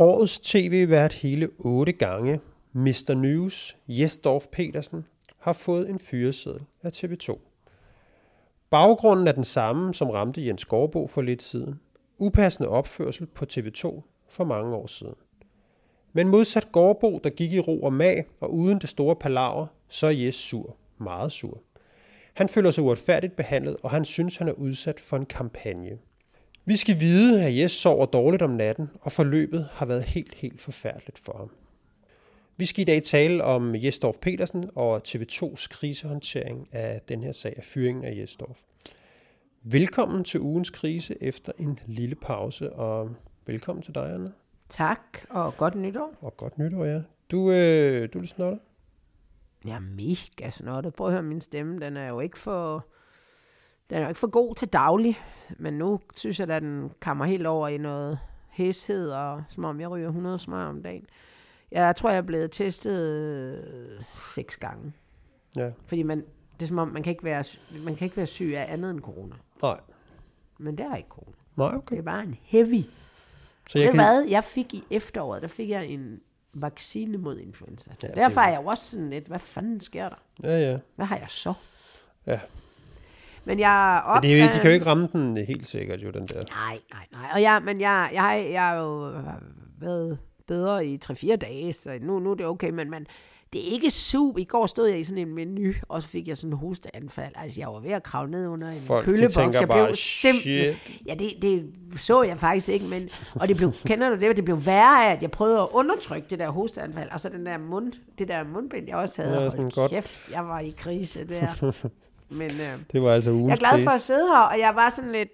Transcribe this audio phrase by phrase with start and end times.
[0.00, 2.40] Årets tv-vært hele otte gange,
[2.72, 3.14] Mr.
[3.14, 5.04] News, Jesdorf Petersen,
[5.38, 7.38] har fået en fyreseddel af TV2.
[8.70, 11.80] Baggrunden er den samme, som ramte Jens Gårdbo for lidt siden.
[12.18, 15.14] Upassende opførsel på TV2 for mange år siden.
[16.12, 20.06] Men modsat Gårdbo, der gik i ro og mag og uden det store palaver, så
[20.06, 20.76] er Jes sur.
[20.98, 21.62] Meget sur.
[22.34, 25.98] Han føler sig uretfærdigt behandlet, og han synes, han er udsat for en kampagne.
[26.70, 30.60] Vi skal vide, at Jes sover dårligt om natten, og forløbet har været helt, helt
[30.60, 31.50] forfærdeligt for ham.
[32.56, 37.54] Vi skal i dag tale om Jesdorf Petersen og TV2's krisehåndtering af den her sag
[37.56, 38.58] af fyringen af Jesdorf.
[39.62, 43.10] Velkommen til ugens krise efter en lille pause, og
[43.46, 44.30] velkommen til dig, Anna.
[44.68, 45.00] Tak,
[45.30, 46.14] og godt nytår.
[46.20, 47.02] Og godt nytår, ja.
[47.30, 48.60] Du, øh, du er lidt snottet.
[49.64, 50.94] Jeg er mega snottet.
[50.94, 51.80] Prøv at høre min stemme.
[51.80, 52.86] Den er jo ikke for,
[53.90, 55.18] den er jo ikke for god til daglig.
[55.58, 59.80] Men nu synes jeg, at den kommer helt over i noget hæshed, og som om
[59.80, 61.06] jeg ryger 100 smør om dagen.
[61.70, 64.02] Jeg tror, jeg er blevet testet øh,
[64.34, 64.92] seks gange.
[65.56, 65.70] Ja.
[65.86, 66.18] Fordi man,
[66.60, 67.44] det er som om, man kan, ikke være,
[67.84, 69.34] man kan ikke være syg af andet end corona.
[69.62, 69.80] Nej.
[70.58, 71.36] Men det er ikke corona.
[71.56, 71.92] Nej, okay.
[71.96, 72.82] Det er bare en heavy.
[73.70, 74.04] Så Jeg det kan...
[74.04, 74.24] hvad?
[74.24, 76.20] Jeg fik i efteråret, der fik jeg en
[76.54, 77.90] vaccine mod influenza.
[77.90, 80.16] Ja, Ja, det Derfor er- er jeg jo også sådan lidt, hvad fanden sker der?
[80.42, 80.78] Ja, ja.
[80.96, 81.52] Hvad har jeg så?
[82.26, 82.40] Ja.
[83.50, 86.00] Men jeg Men op, det, er jo- de kan jo ikke ramme den helt sikkert,
[86.00, 86.34] jo, den der.
[86.44, 87.30] Nej, nej, nej.
[87.34, 89.12] Og jeg, men jeg, jeg, jeg har jo
[89.80, 93.06] været bedre i 3-4 dage, så nu, nu er det okay, men, men
[93.52, 94.38] det er ikke super.
[94.40, 97.32] I går stod jeg i sådan en menu, og så fik jeg sådan en hosteanfald.
[97.36, 99.34] Altså, jeg var ved at kravle ned under en Folk, køleboks.
[99.34, 100.74] tænker jeg bare, blev simpelthen...
[100.74, 101.06] shit.
[101.06, 103.08] Ja, det, det så jeg faktisk ikke, men...
[103.40, 104.36] Og det blev, kender du det?
[104.36, 107.46] Det blev værre af, at jeg prøvede at undertrykke det der hosteanfald, og så den
[107.46, 109.42] der mund, det der mundbind, jeg også havde.
[109.42, 109.90] Ja, sådan godt.
[109.90, 111.72] kæft, jeg var i krise der.
[112.30, 114.74] men øh, Det var altså jeg ugens er glad for at sidde her, og jeg
[114.76, 115.28] var sådan lidt...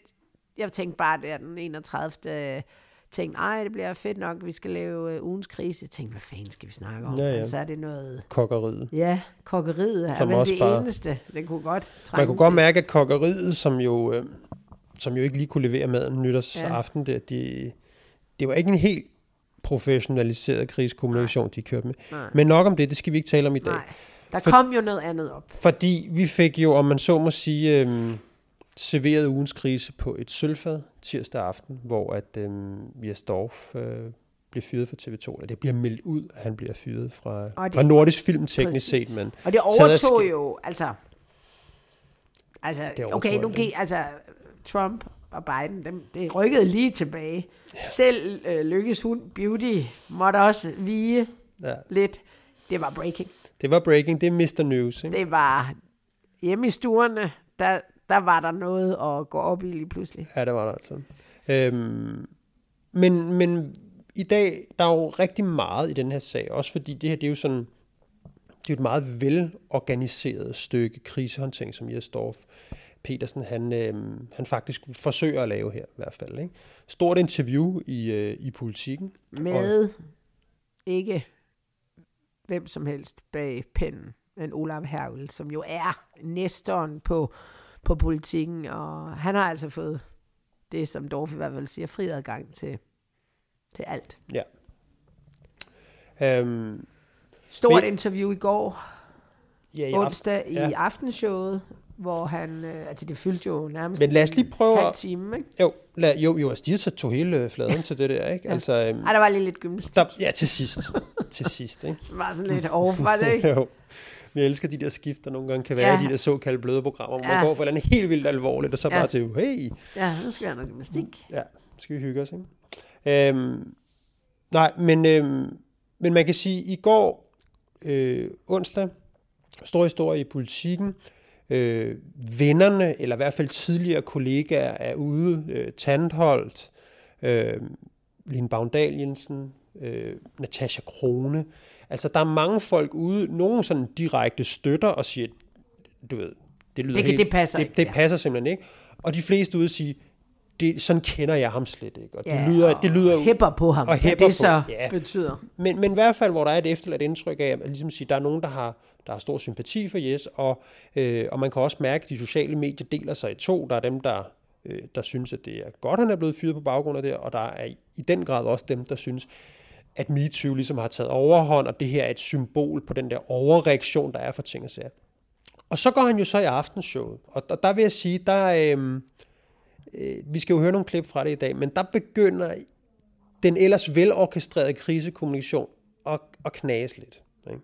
[0.58, 2.62] Jeg tænkte bare, det er den 31.
[3.10, 5.78] tænkte, ej, det bliver fedt nok, vi skal lave uh, ugens krise.
[5.84, 7.14] Jeg tænkte, hvad fanden skal vi snakke om?
[7.18, 7.36] Ja, ja.
[7.36, 8.22] Men så er det noget...
[8.28, 8.88] Kokkeriet.
[8.92, 11.18] Ja, kokkeriet er Som vel også det bare- eneste.
[11.34, 14.24] Den kunne godt trænge Man kunne godt mærke, at kokkeriet, som jo, øh,
[14.98, 17.12] som jo ikke lige kunne levere maden nytårsaften, ja.
[17.12, 17.72] der, de,
[18.40, 19.06] det var ikke en helt
[19.62, 21.94] professionaliseret krigskommunikation, de kørte med.
[22.12, 22.30] Nej.
[22.34, 23.72] Men nok om det, det skal vi ikke tale om i dag.
[23.74, 23.82] Nej,
[24.32, 25.44] der For- kom jo noget andet op.
[25.48, 28.18] Fordi vi fik jo, om man så må sige, øhm,
[28.76, 33.98] serveret ugens krise på et sølvfad tirsdag aften, hvor at øhm, Jes Dorf øh,
[34.50, 37.52] bliver fyret fra TV2, eller det bliver meldt ud, at han bliver fyret fra, det-
[37.74, 40.92] fra Nordisk Film teknisk set, men Og det overtog sk- jo, altså...
[42.62, 42.82] Altså,
[43.12, 44.04] okay, nu gik, altså,
[44.64, 47.46] Trump og Biden, dem, det rykkede lige tilbage.
[47.74, 47.90] Ja.
[47.90, 51.26] Selv øh, Lykkes hund, Beauty, måtte også vige
[51.62, 52.20] ja, lidt.
[52.70, 53.30] Det var breaking.
[53.60, 54.62] Det var breaking, det er Mr.
[54.62, 55.04] News.
[55.04, 55.18] Ikke?
[55.18, 55.74] Det var
[56.42, 60.26] hjemme i stuerne, der, der var der noget at gå op i lige pludselig.
[60.36, 61.00] Ja, det var der altså.
[61.48, 62.26] Øhm,
[62.92, 63.76] men, men
[64.14, 67.16] i dag, der er jo rigtig meget i den her sag, også fordi det her,
[67.16, 72.36] det er jo sådan, det er jo et meget velorganiseret stykke krisehåndtering, som Jes Dorf
[73.06, 76.38] Petersen, han, øhm, han faktisk forsøger at lave her i hvert fald.
[76.38, 76.54] Ikke?
[76.88, 79.12] Stort interview i, øh, i politikken.
[79.30, 79.88] Med
[80.86, 81.26] ikke
[82.46, 87.32] hvem som helst bag pennen, men Olav Hervel, som jo er næstoren på,
[87.84, 90.00] på politikken, og han har altså fået
[90.72, 92.78] det, som Dorf i hvert fald siger, fri adgang til,
[93.74, 94.18] til alt.
[94.32, 94.42] Ja.
[96.22, 96.86] Øhm,
[97.50, 98.82] Stort Men- interview i går,
[99.74, 100.70] ja, i onsdag, i ja.
[100.74, 101.62] aftenshowet,
[101.96, 104.94] hvor han, øh, altså det fyldte jo nærmest Men lad os lige prøve en halv
[104.94, 105.48] time, ikke?
[105.60, 108.50] Jo, lad, jo, jo, altså, de har så tog hele fladen til det der, ikke?
[108.50, 109.94] Altså, øhm, Ej, der var lige lidt gymnastik.
[109.94, 110.78] der, ja, til sidst.
[111.30, 111.96] til sidst, ikke?
[112.10, 113.48] Det var sådan lidt var det ikke?
[113.56, 113.68] jo.
[114.34, 115.94] Vi elsker de der skift, der nogle gange kan være Ja.
[116.00, 116.04] ja.
[116.06, 117.34] de der såkaldte bløde programmer, hvor Ja.
[117.34, 118.98] man går fra et eller andet helt vildt alvorligt, og så Ja.
[118.98, 121.24] bare til, hey, Ja, nu skal jeg have noget gymnastik.
[121.30, 123.28] ja, nu skal vi hygge os, ikke?
[123.28, 123.74] Øhm,
[124.52, 125.56] nej, men, øhm,
[125.98, 127.32] men man kan sige, i går,
[127.84, 128.88] øh, onsdag,
[129.64, 130.94] stor historie i politikken,
[131.50, 131.96] øh,
[132.38, 136.70] vennerne, eller i hvert fald tidligere kollegaer, er ude, øh, Tandholt,
[137.22, 137.60] øh,
[138.26, 141.44] Line Bagndal Jensen, øh, Natasha Krone.
[141.90, 145.28] Altså, der er mange folk ude, nogen sådan direkte støtter og siger,
[146.10, 146.32] du ved,
[146.76, 147.92] det lyder Det helt, det passer det, det ja.
[147.92, 148.62] passer simpelthen ikke.
[148.98, 149.94] Og de fleste ude siger,
[150.60, 152.18] det, sådan kender jeg ham slet ikke.
[152.18, 154.72] Og det Ja, lyder, og det lyder hæpper på ham, og hæpper det så på,
[154.72, 154.88] ja.
[154.90, 155.44] betyder.
[155.56, 158.08] men, men i hvert fald, hvor der er et efterladt indtryk af, at ligesom sige,
[158.08, 158.76] der er nogen, der har,
[159.06, 160.62] der har stor sympati for Jes, og,
[160.96, 163.66] øh, og man kan også mærke, at de sociale medier deler sig i to.
[163.70, 164.22] Der er dem, der,
[164.64, 167.16] øh, der synes, at det er godt, han er blevet fyret på baggrund af det,
[167.16, 167.66] og der er
[167.96, 169.28] i den grad også dem, der synes,
[169.96, 173.30] at MeToo ligesom har taget overhånd, og det her er et symbol på den der
[173.30, 174.88] overreaktion, der er for ting og sager.
[175.70, 178.74] Og så går han jo så i aftenshowet, og der, der vil jeg sige, der
[178.76, 179.00] øh,
[179.94, 182.54] øh, vi skal jo høre nogle klip fra det i dag, men der begynder
[183.42, 185.68] den ellers velorkestrerede krisekommunikation
[186.04, 187.22] og, og knase lidt.
[187.50, 187.60] Ikke?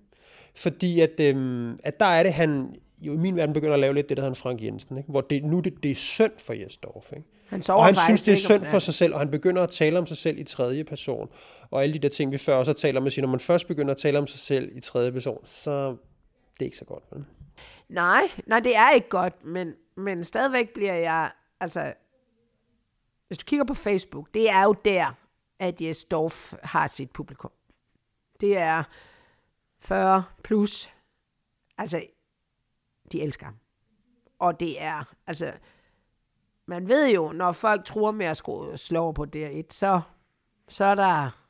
[0.54, 3.94] Fordi at, øhm, at der er det, han jo i min verden begynder at lave
[3.94, 5.10] lidt det, der hedder Frank Jensen, ikke?
[5.10, 7.12] hvor det, nu det, det er synd for Jesdorf.
[7.12, 7.28] Ikke?
[7.48, 9.98] Han og han synes, det er synd for sig selv, og han begynder at tale
[9.98, 11.28] om sig selv i tredje person.
[11.70, 13.40] Og alle de der ting, vi før også har talt om, at sige, når man
[13.40, 15.88] først begynder at tale om sig selv i tredje person, så
[16.52, 17.04] det er ikke så godt.
[17.12, 17.24] Vel?
[17.88, 21.30] Nej, nej, det er ikke godt, men, men stadigvæk bliver jeg,
[21.60, 21.92] altså,
[23.32, 25.12] hvis du kigger på Facebook, det er jo der,
[25.58, 27.50] at Jes Dorf har sit publikum.
[28.40, 28.82] Det er
[29.81, 30.90] 40 plus,
[31.79, 32.06] altså,
[33.12, 33.56] de elsker ham.
[34.38, 35.52] Og det er, altså,
[36.67, 38.37] man ved jo, når folk tror med at
[38.81, 40.00] slå over på DR1, så,
[40.69, 41.42] så er der,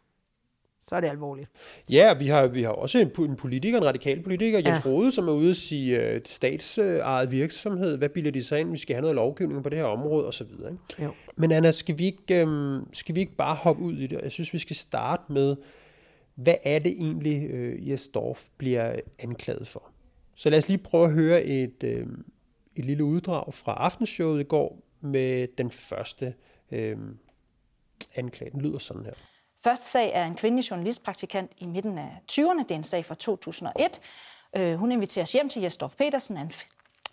[0.89, 1.51] så er det alvorligt.
[1.91, 4.91] Ja, vi har, vi har også en, en politiker, en radikal politiker, Jens Ja.
[4.91, 8.79] Rode, som er ude at sige, uh, statsejet virksomhed, hvad bilder de sig ind, vi
[8.79, 10.51] skal have noget lovgivning på det her område, osv.
[10.51, 11.05] Ikke?
[11.05, 11.13] Jo.
[11.37, 14.21] Men Anna, skal vi, ikke, øhm, skal vi ikke bare hoppe ud i det?
[14.23, 15.57] Jeg synes, vi skal starte med,
[16.35, 19.91] hvad er det egentlig, øh, Jes Dorf bliver anklaget for?
[20.35, 22.07] Så lad os lige prøve at høre et, øh,
[22.77, 26.35] et lille uddrag fra aftenshowet i går med den første
[26.73, 26.97] øh,
[28.15, 28.51] anklage.
[28.51, 29.13] Den lyder sådan her.
[29.65, 32.63] Første sag er en kvindelig journalistpraktikant i midten af 20'erne.
[32.63, 34.01] Det er en sag fra 2001.
[34.57, 36.53] Øh, Hun inviteres hjem til Jesdorf Petersen af en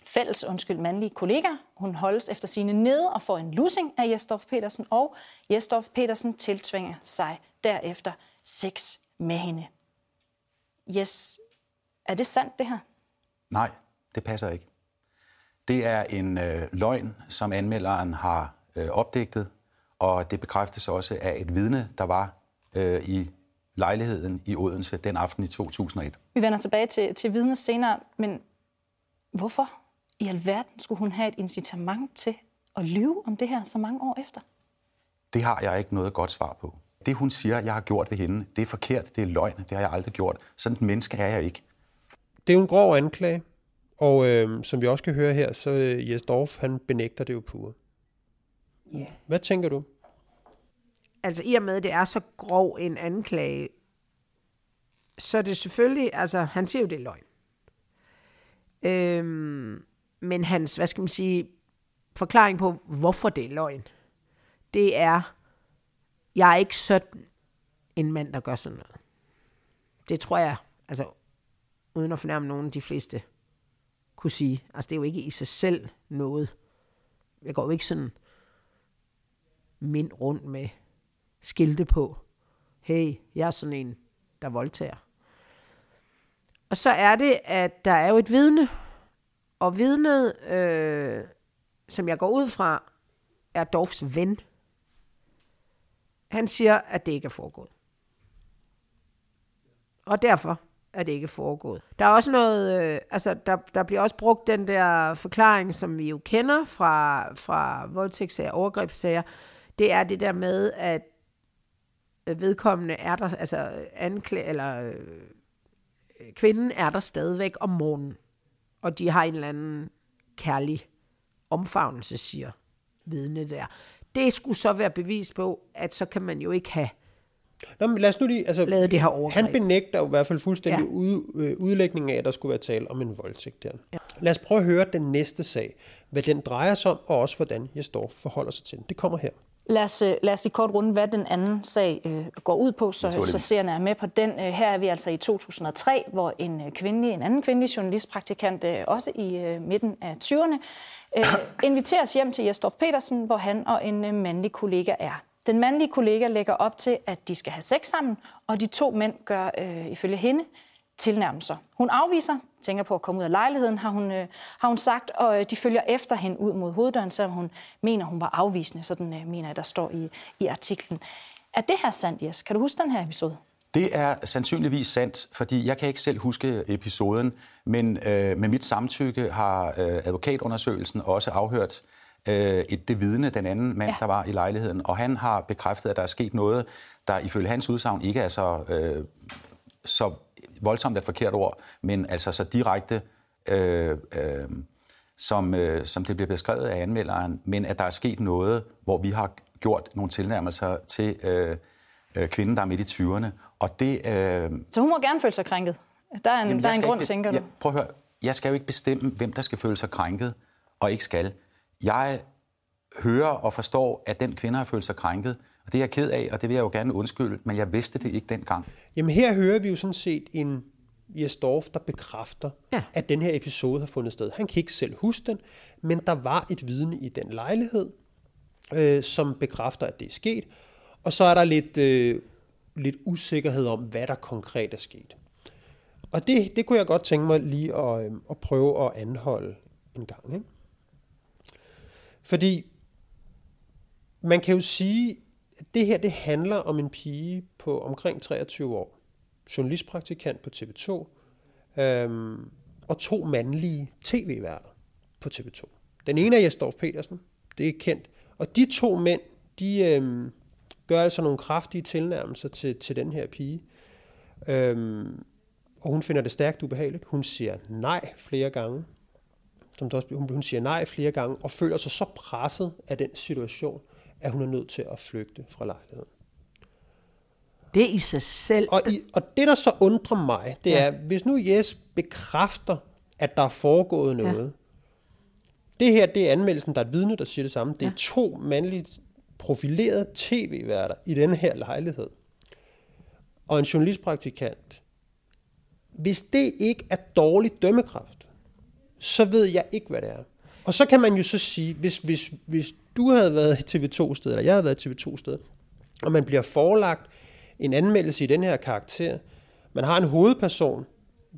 [0.04, 1.48] fælles undskyld, mandlige kollega.
[1.75, 5.16] Hun holdes efter sine nede og får en lussing af Jesdorf Petersen, og
[5.50, 8.12] Jesdorf Petersen tiltvinger sig derefter
[8.44, 9.68] sex med hende.
[10.98, 11.40] Yes,
[12.06, 12.78] er det sandt det her?
[13.50, 13.72] Nej,
[14.16, 14.66] det passer ikke.
[15.68, 19.50] Det er en øh, løgn, som anmelderen har øh, opdigtet,
[20.00, 22.38] og det bekræftes også af et vidne, der var
[22.75, 23.30] øh, i
[23.75, 26.19] lejligheden i Odense den aften i 2001.
[26.33, 28.42] Vi vender tilbage til, til vidnet senere, men
[29.31, 29.69] hvorfor
[30.19, 32.36] i alverden skulle hun have et incitament til
[32.75, 34.42] at lyve om det her så mange år efter?
[35.33, 36.74] Det har jeg ikke noget godt svar på.
[37.06, 39.71] Det, hun siger, jeg har gjort ved hende, det er forkert, det er løgn, det
[39.71, 40.38] har jeg aldrig gjort.
[40.57, 41.63] Sådan et menneske er jeg ikke.
[42.48, 43.44] Det er jo en grov anklage,
[43.98, 47.33] og øh, som vi også kan høre her, så øh, Jes Dorf, han benægter det
[47.33, 47.74] jo pure.
[48.94, 49.06] Ja.
[49.25, 49.83] Hvad tænker du?
[51.24, 53.69] Altså i og med, at det er så grov en anklage,
[55.18, 57.24] så er det selvfølgelig, altså han siger jo, det er løgn.
[58.81, 59.86] Øhm,
[60.19, 61.50] men hans, hvad skal man sige,
[62.16, 63.83] forklaring på, hvorfor det er løgn,
[64.74, 65.36] det er,
[66.36, 67.25] jeg er ikke sådan
[67.95, 68.95] en mand, der gør sådan noget.
[70.10, 70.56] Det tror jeg,
[70.88, 71.06] altså
[71.94, 73.21] uden at fornærme nogen, de fleste
[74.16, 74.63] kunne sige.
[74.74, 76.56] Altså det er jo ikke i sig selv noget.
[77.42, 78.12] Jeg går jo ikke sådan
[79.80, 80.69] mind rundt med
[81.41, 82.18] skilte på.
[82.81, 83.97] Hey, jeg er sådan en,
[84.41, 84.95] der voldtager.
[86.69, 88.69] Og så er det, at der er jo et vidne,
[89.59, 91.24] og vidnet, øh,
[91.89, 92.83] som jeg går ud fra,
[93.53, 94.39] er Dorfs ven.
[96.27, 97.69] Han siger, at det ikke er foregået.
[100.06, 100.59] Og derfor
[100.94, 101.81] er det ikke foregået.
[102.00, 105.97] Der er også noget, øh, altså der, der bliver også brugt den der forklaring, som
[105.97, 109.21] vi jo kender fra, fra voldtægtssager, overgrebssager.
[109.80, 111.01] Det er det der med, at
[112.36, 114.94] vedkommende er der, altså anklæ, eller øh,
[116.36, 118.18] kvinden er der stadigvæk om morgenen,
[118.81, 119.90] og de har en eller anden
[120.38, 120.86] kærlig
[121.50, 122.52] omfavnelse, siger
[123.06, 123.66] vidne der.
[124.16, 126.90] Det skulle så være bevis på, at så kan man jo ikke have
[127.80, 129.44] Nå, men lad os nu lige, altså, lavet det her overgreb.
[129.46, 130.86] han benægter jo i hvert fald fuldstændig Ja.
[130.86, 130.92] ja.
[130.92, 133.71] ud, øh, udlægningen af, at der skulle være tale om en voldtægt der.
[133.94, 133.98] Ja.
[134.19, 135.76] Lad os prøve at høre den næste sag,
[136.09, 138.86] hvad den drejer sig om, og også hvordan Jesdorf forholder sig til den.
[138.90, 139.30] Det kommer her.
[139.69, 142.71] Lad os, øh, lad os lige kort runde, hvad den anden sag øh, går ud
[142.71, 144.30] på, så, så seerne er med på den.
[144.30, 148.64] Øh, her er vi altså i 2003, hvor en, øh, kvindelig, en anden kvindelig journalistpraktikant,
[148.64, 150.57] øh, også i øh, midten af 20'erne,
[151.18, 151.26] øh,
[151.69, 155.23] inviteres hjem til Jesdorf Petersen, hvor han og en øh, mandlig kollega er.
[155.47, 158.92] Den mandlige kollega lægger op til, at de skal have sex sammen, og de to
[158.92, 160.44] mænd gør øh, ifølge hende
[160.99, 161.56] tilnærmelser.
[161.77, 164.27] Hun afviser, tænker på at komme ud af lejligheden, har hun, øh,
[164.59, 167.51] har hun sagt, og øh, de følger efter hende ud mod hoveddøren, selvom hun
[167.81, 168.83] mener, hun var afvisende.
[168.83, 170.99] Sådan øh, mener jeg, der står i, i artiklen.
[171.53, 172.41] Er det her sandt, Jes?
[172.41, 173.37] Kan du huske den her episode?
[173.73, 177.33] Det er sandsynligvis sandt, fordi jeg kan ikke selv huske episoden,
[177.65, 181.81] men øh, med mit samtykke har øh, advokatundersøgelsen også afhørt
[182.27, 183.95] øh, et det vidne, den anden mand, Ja.
[183.99, 186.65] der var i lejligheden, og han har bekræftet, at der er sket noget,
[187.07, 189.06] der ifølge hans udsagn ikke er så, øh,
[189.86, 190.14] så
[190.62, 193.02] voldsomt et forkert ord, men altså så direkte,
[193.48, 194.44] øh, øh,
[195.18, 198.98] som, øh, som det bliver beskrevet af anmelderen, men at der er sket noget, hvor
[198.98, 201.57] vi har gjort nogle tilnærmelser til øh,
[202.16, 203.26] øh, kvinden, der er midt i 20'erne,
[203.59, 204.06] og det...
[204.07, 205.76] Øh, Så hun må gerne føle sig krænket.
[206.24, 207.36] Der er en, Jamen, der er en grund, ikke, tænker du?
[207.36, 207.88] Jeg, prøv at høre.
[208.24, 210.33] Jeg skal jo ikke bestemme, hvem der skal føle sig krænket
[210.80, 211.33] og ikke skal.
[211.83, 212.21] Jeg
[213.00, 215.38] hører og forstår, at den kvinde har følt sig krænket.
[215.69, 217.73] Og det er jeg ked af, og det vil jeg jo gerne undskylde, men jeg
[217.73, 218.66] vidste det ikke dengang.
[218.95, 220.64] Jamen her hører vi jo sådan set en
[221.09, 222.83] Jes Dorf, der bekræfter, Ja.
[222.94, 224.31] at den her episode har fundet sted.
[224.35, 225.38] Han kan ikke selv huske den,
[225.81, 227.90] men der var et vidne i den lejlighed,
[228.73, 230.44] øh, som bekræfter, at det er sket.
[231.04, 232.21] Og så er der lidt, øh,
[232.76, 235.16] lidt usikkerhed om, hvad der konkret er sket.
[236.11, 239.56] Og det, det kunne jeg godt tænke mig lige at, øh, at prøve at anholde
[239.95, 240.33] en gang.
[240.33, 240.45] Ikke?
[242.23, 242.66] Fordi
[244.21, 245.18] man kan jo sige,
[245.73, 248.99] det her det handler om en pige på omkring 23 år,
[249.57, 251.07] journalistpraktikant på TV2,
[251.81, 252.51] øhm,
[252.87, 254.69] og to mandlige tv-værter
[255.19, 255.63] på TV2.
[256.07, 257.19] Den ene er Jesdorf Petersen,
[257.57, 259.21] det er kendt, og de to mænd,
[259.59, 260.31] de øhm,
[260.87, 263.61] gør altså nogle kraftige tilnærmelser til, til den her pige,
[264.47, 265.23] øhm,
[265.81, 267.04] og hun finder det stærkt ubehageligt.
[267.06, 268.85] Hun siger nej flere gange,
[269.78, 273.16] som også, hun, hun siger nej flere gange, og føler sig så presset af den
[273.16, 273.81] situation,
[274.21, 276.09] at hun er nødt til at flygte fra lejligheden.
[277.73, 278.68] Det er i sig selv.
[278.71, 280.85] Og, i, og det, der så undrer mig, det Ja.
[280.85, 282.78] er, hvis nu Jes bekræfter,
[283.19, 284.23] at der er foregået Ja.
[284.31, 284.54] noget.
[285.80, 287.73] Det her, det er anmeldelsen, der er et vidne, der siger det samme.
[287.73, 287.94] Det er Ja.
[287.97, 288.85] to mandlige
[289.38, 292.09] profilerede tv-værter i den her lejlighed.
[293.47, 294.83] Og en journalistpraktikant.
[295.92, 298.28] Hvis det ikke er dårlig dømmekraft,
[298.99, 300.23] så ved jeg ikke, hvad det er.
[300.69, 304.31] Og så kan man jo så sige, hvis, hvis, hvis du havde været i TV2-sted,
[304.31, 305.38] eller jeg havde været i TV2-sted,
[306.04, 307.09] og man bliver forelagt
[307.59, 309.18] en anmeldelse i den her karakter,
[309.73, 310.85] man har en hovedperson,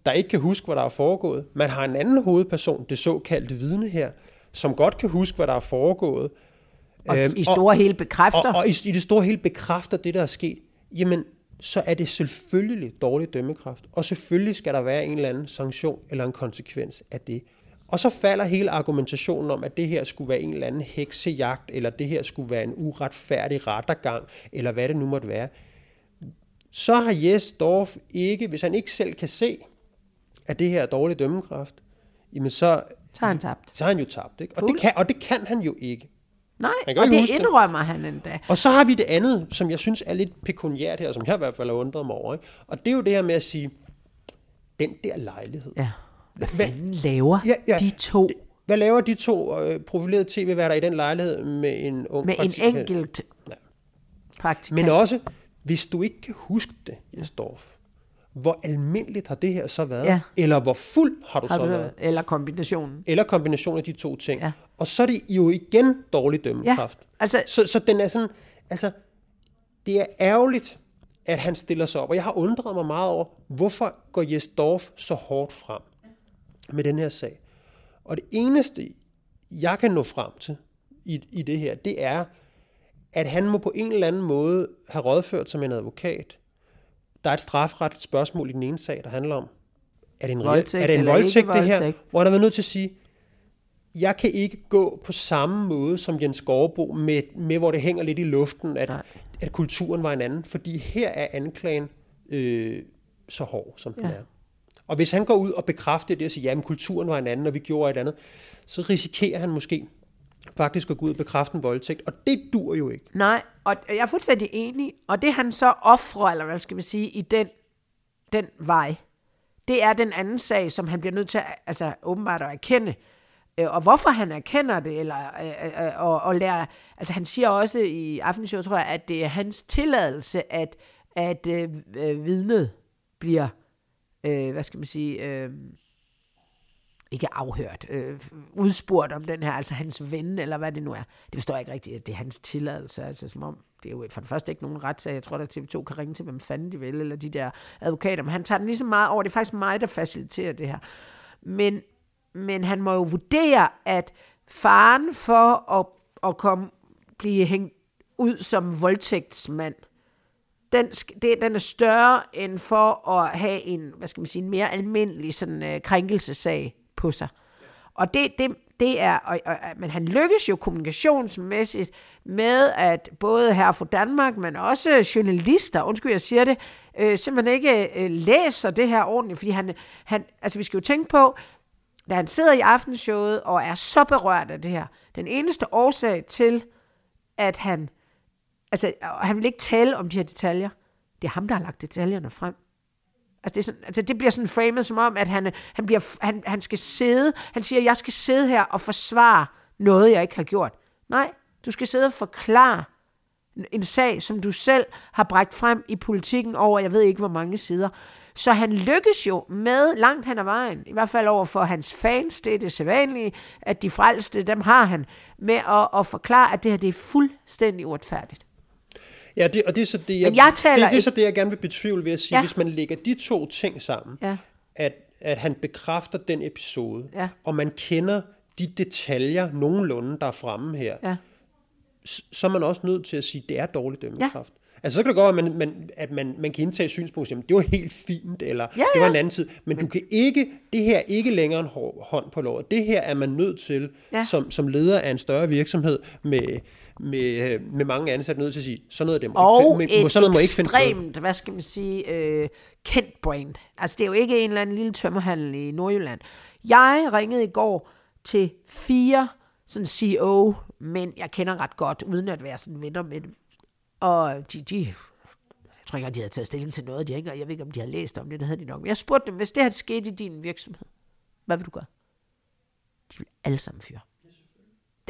[0.05, 1.45] der ikke kan huske, hvad der er foregået.
[1.53, 4.11] Man har en anden hovedperson, det såkaldte vidne her,
[4.51, 6.31] som godt kan huske, hvad der er foregået.
[7.07, 8.53] og Øhm, i store hele bekræfter.
[8.53, 10.57] og, og i, i det store hele bekræfter det, der er sket,
[10.91, 11.23] jamen,
[11.59, 13.85] så er det selvfølgelig dårlig dømmekraft.
[13.91, 17.43] Og selvfølgelig skal der være en eller anden sanktion eller en konsekvens af det.
[17.91, 21.69] Og så falder hele argumentationen om, at det her skulle være en eller anden heksejagt,
[21.73, 25.47] eller det her skulle være en uretfærdig rettergang, eller hvad det nu måtte være.
[26.71, 29.57] Så har Jes Dorf ikke, hvis han ikke selv kan se,
[30.47, 31.75] at det her er dårlig dømmekraft,
[32.33, 32.83] jamen så,
[33.13, 33.77] Så har han tabt.
[33.77, 34.41] så har han jo tabt.
[34.41, 34.57] Ikke?
[34.57, 36.09] Og, det kan, og det kan han jo ikke.
[36.59, 37.39] Nej, Han og det huske det.
[37.39, 38.39] indrømmer han endda.
[38.49, 41.35] Og så har vi det andet, som jeg synes er lidt pekuniært her, som jeg
[41.35, 42.33] i hvert fald har undret mig over.
[42.33, 42.45] Ikke?
[42.67, 43.69] Og det er jo det her med at sige,
[44.79, 45.71] den der lejlighed.
[45.77, 45.89] Ja.
[46.47, 47.77] Hvad fanden laver Ja, ja.
[47.79, 48.29] de to
[48.65, 52.37] Hvad laver de to øh, profilerede tv-værter i den lejlighed med en ung med en
[52.37, 52.77] praktikant?
[52.77, 53.53] enkelt Ja.
[54.39, 54.75] praktikant?
[54.81, 55.19] Men også,
[55.63, 57.65] hvis du ikke kan huske det, Jesdorf,
[58.33, 60.05] hvor almindeligt har det her så været?
[60.05, 60.19] Ja.
[60.37, 61.91] Eller hvor fuld har du har så du, været?
[61.97, 63.03] eller kombinationen.
[63.07, 64.41] Eller kombination af de to ting.
[64.41, 64.51] Ja.
[64.77, 66.99] Og så er det jo igen dårlig Ja, dømmekraft.
[67.19, 68.27] altså, Så, så den er sådan,
[68.69, 68.91] altså,
[69.85, 70.79] det er ærgerligt,
[71.25, 72.09] at han stiller sig op.
[72.09, 75.81] Og jeg har undret mig meget over, hvorfor går Jes Dorf så hårdt frem
[76.73, 77.39] med den her sag.
[78.05, 78.89] Og det eneste,
[79.51, 80.55] jeg kan nå frem til
[81.05, 82.23] i, i det her, det er,
[83.13, 86.37] at han må på en eller anden måde have rådført sig med en advokat.
[87.23, 89.47] Der er et strafretligt spørgsmål i den ene sag, der handler om,
[90.19, 91.79] er det en, Voldtægt er det en voldtægt, det her?
[91.79, 92.05] voldtægt?
[92.09, 92.93] Hvor han har været nødt til at sige,
[93.95, 98.03] jeg kan ikke gå på samme måde som Jens Gårdbo, med, med hvor det hænger
[98.03, 99.03] lidt i luften, at, Nej.
[99.41, 100.43] at kulturen var en anden.
[100.43, 101.89] Fordi her er anklagen
[102.29, 102.83] øh,
[103.29, 104.09] så hård, som den Ja.
[104.09, 104.23] er.
[104.87, 107.47] Og hvis han går ud og bekræfter det og siger, at kulturen var en anden,
[107.47, 108.15] og vi gjorde et andet,
[108.65, 109.87] så risikerer han måske
[110.57, 112.01] faktisk at gå ud og bekræfte en voldtægt.
[112.07, 113.05] Og det dur jo ikke.
[113.13, 114.93] Nej, og jeg er fuldstændig enig.
[115.07, 117.47] Og det han så offrer, eller hvad skal man sige, i den,
[118.33, 118.95] den vej,
[119.67, 122.95] det er den anden sag, som han bliver nødt til at, altså, åbenbart at erkende.
[123.57, 126.65] Øh, og hvorfor han erkender det, eller øh, øh, øh, og, og lærer,
[126.97, 130.75] altså han siger også i Aftenshowet, tror jeg, at det er hans tilladelse, at,
[131.15, 132.71] at øh, øh vidnet
[133.19, 133.47] bliver,
[134.23, 135.49] øh, hvad skal man sige, øh,
[137.11, 138.19] ikke afhørt, øh,
[138.53, 141.03] udspurgt om den her, altså hans ven, eller hvad det nu er.
[141.25, 143.91] Det forstår jeg ikke rigtigt, at det er hans tilladelse, altså som om, det er
[143.91, 146.39] jo for det første ikke nogen retssag, jeg tror, at TV2 kan ringe til, hvem
[146.39, 147.51] fanden de vil, eller de der
[147.81, 150.53] advokater, men han tager den lige så meget over, det er faktisk mig, der faciliterer
[150.53, 150.77] det her.
[151.41, 151.81] Men,
[152.33, 154.13] men han må jo vurdere, at
[154.47, 155.85] faren for at,
[156.29, 156.69] at komme,
[157.17, 157.73] blive hængt
[158.17, 159.75] ud som voldtægtsmand,
[160.71, 164.49] den, det, den er større end for at have en, hvad skal man sige, en
[164.49, 167.27] mere almindelig sådan, øh, krænkelsesag på sig.
[167.93, 171.91] Og det, det, det er, og, og, men han lykkes jo kommunikationsmæssigt
[172.23, 176.57] med, at både her fra Danmark, men også journalister, undskyld jeg siger det,
[176.99, 179.73] øh, simpelthen ikke øh, læser det her ordentligt, fordi han,
[180.03, 181.35] han, altså vi skal jo tænke på,
[182.09, 184.85] da han sidder i aftenshowet og er så berørt af det her,
[185.15, 186.63] den eneste årsag til,
[187.37, 187.89] at han
[188.71, 190.69] Altså, og han vil ikke tale om de her detaljer.
[191.21, 192.55] Det er ham, der har lagt detaljerne frem.
[193.43, 196.17] Altså, det, er sådan, altså, det bliver sådan framet som om, at han, han, bliver,
[196.21, 199.45] han, han skal sidde, han siger, jeg skal sidde her og forsvare
[199.77, 200.73] noget, jeg ikke har gjort.
[201.09, 201.31] Nej,
[201.65, 202.83] Du skal sidde og forklare
[203.71, 207.27] en sag, som du selv har bragt frem i politikken over, jeg ved ikke hvor
[207.27, 207.89] mange sider.
[208.35, 211.93] Så han lykkes jo med langt hen ad vejen, i hvert fald over for hans
[211.93, 215.05] fans, det er det sædvanlige, at de frelste, dem har han,
[215.37, 218.45] med at, at forklare, at det her det er fuldstændig uretfærdigt.
[219.37, 221.09] Ja, det, og det er så det, jeg, Men jeg taler det, det er så
[221.09, 222.39] det, jeg gerne vil betvivle ved at sige, Ja.
[222.39, 222.41] ja.
[222.41, 224.37] hvis man lægger de to ting sammen, Ja.
[224.75, 227.29] at, at han bekræfter den episode, Ja.
[227.43, 228.21] og man kender
[228.59, 231.15] de detaljer nogenlunde, der er fremme her, Ja.
[232.31, 234.49] så er man også nødt til at sige, at det er dårlig dømmekraft.
[234.53, 234.57] Ja.
[234.83, 237.31] Altså, så kan det godt være, at man, man, at man, man kan indtage synspunkt,
[237.31, 239.09] at det var helt fint, eller Ja, det var ja.
[239.09, 239.47] en anden tid.
[239.65, 241.67] Men du kan ikke, det her er ikke længere en
[242.01, 242.71] hånd på låret.
[242.71, 244.17] Det her er man nødt til, Ja.
[244.17, 244.23] ja.
[244.23, 246.59] som, som leder af en større virksomhed med,
[247.03, 250.03] med, med mange ansatte, nødt til at sige, sådan noget, det må, Og ikke, finde-
[250.03, 252.49] må, sådan noget må ikke finde ekstremt, hvad skal man sige, øh,
[252.83, 253.55] kendt brand.
[253.77, 256.19] Altså, det er jo ikke en eller anden lille tømmerhandel i Nordjylland.
[256.65, 257.89] Jeg ringede i går
[258.23, 259.29] til fire
[259.65, 263.35] sådan CEO, men jeg kender ret godt, uden at være sådan venner med dem.
[263.99, 264.79] Og de, de
[265.65, 267.07] jeg tror ikke, at de havde taget stilling til noget.
[267.07, 268.85] De ikke, jeg ved ikke, om de har læst om det, det havde de nok.
[268.87, 270.85] Jeg spurgte dem, hvis det her skete i din virksomhed,
[271.45, 271.85] hvad vil du gøre?
[273.13, 273.99] De vil alle sammen fyre.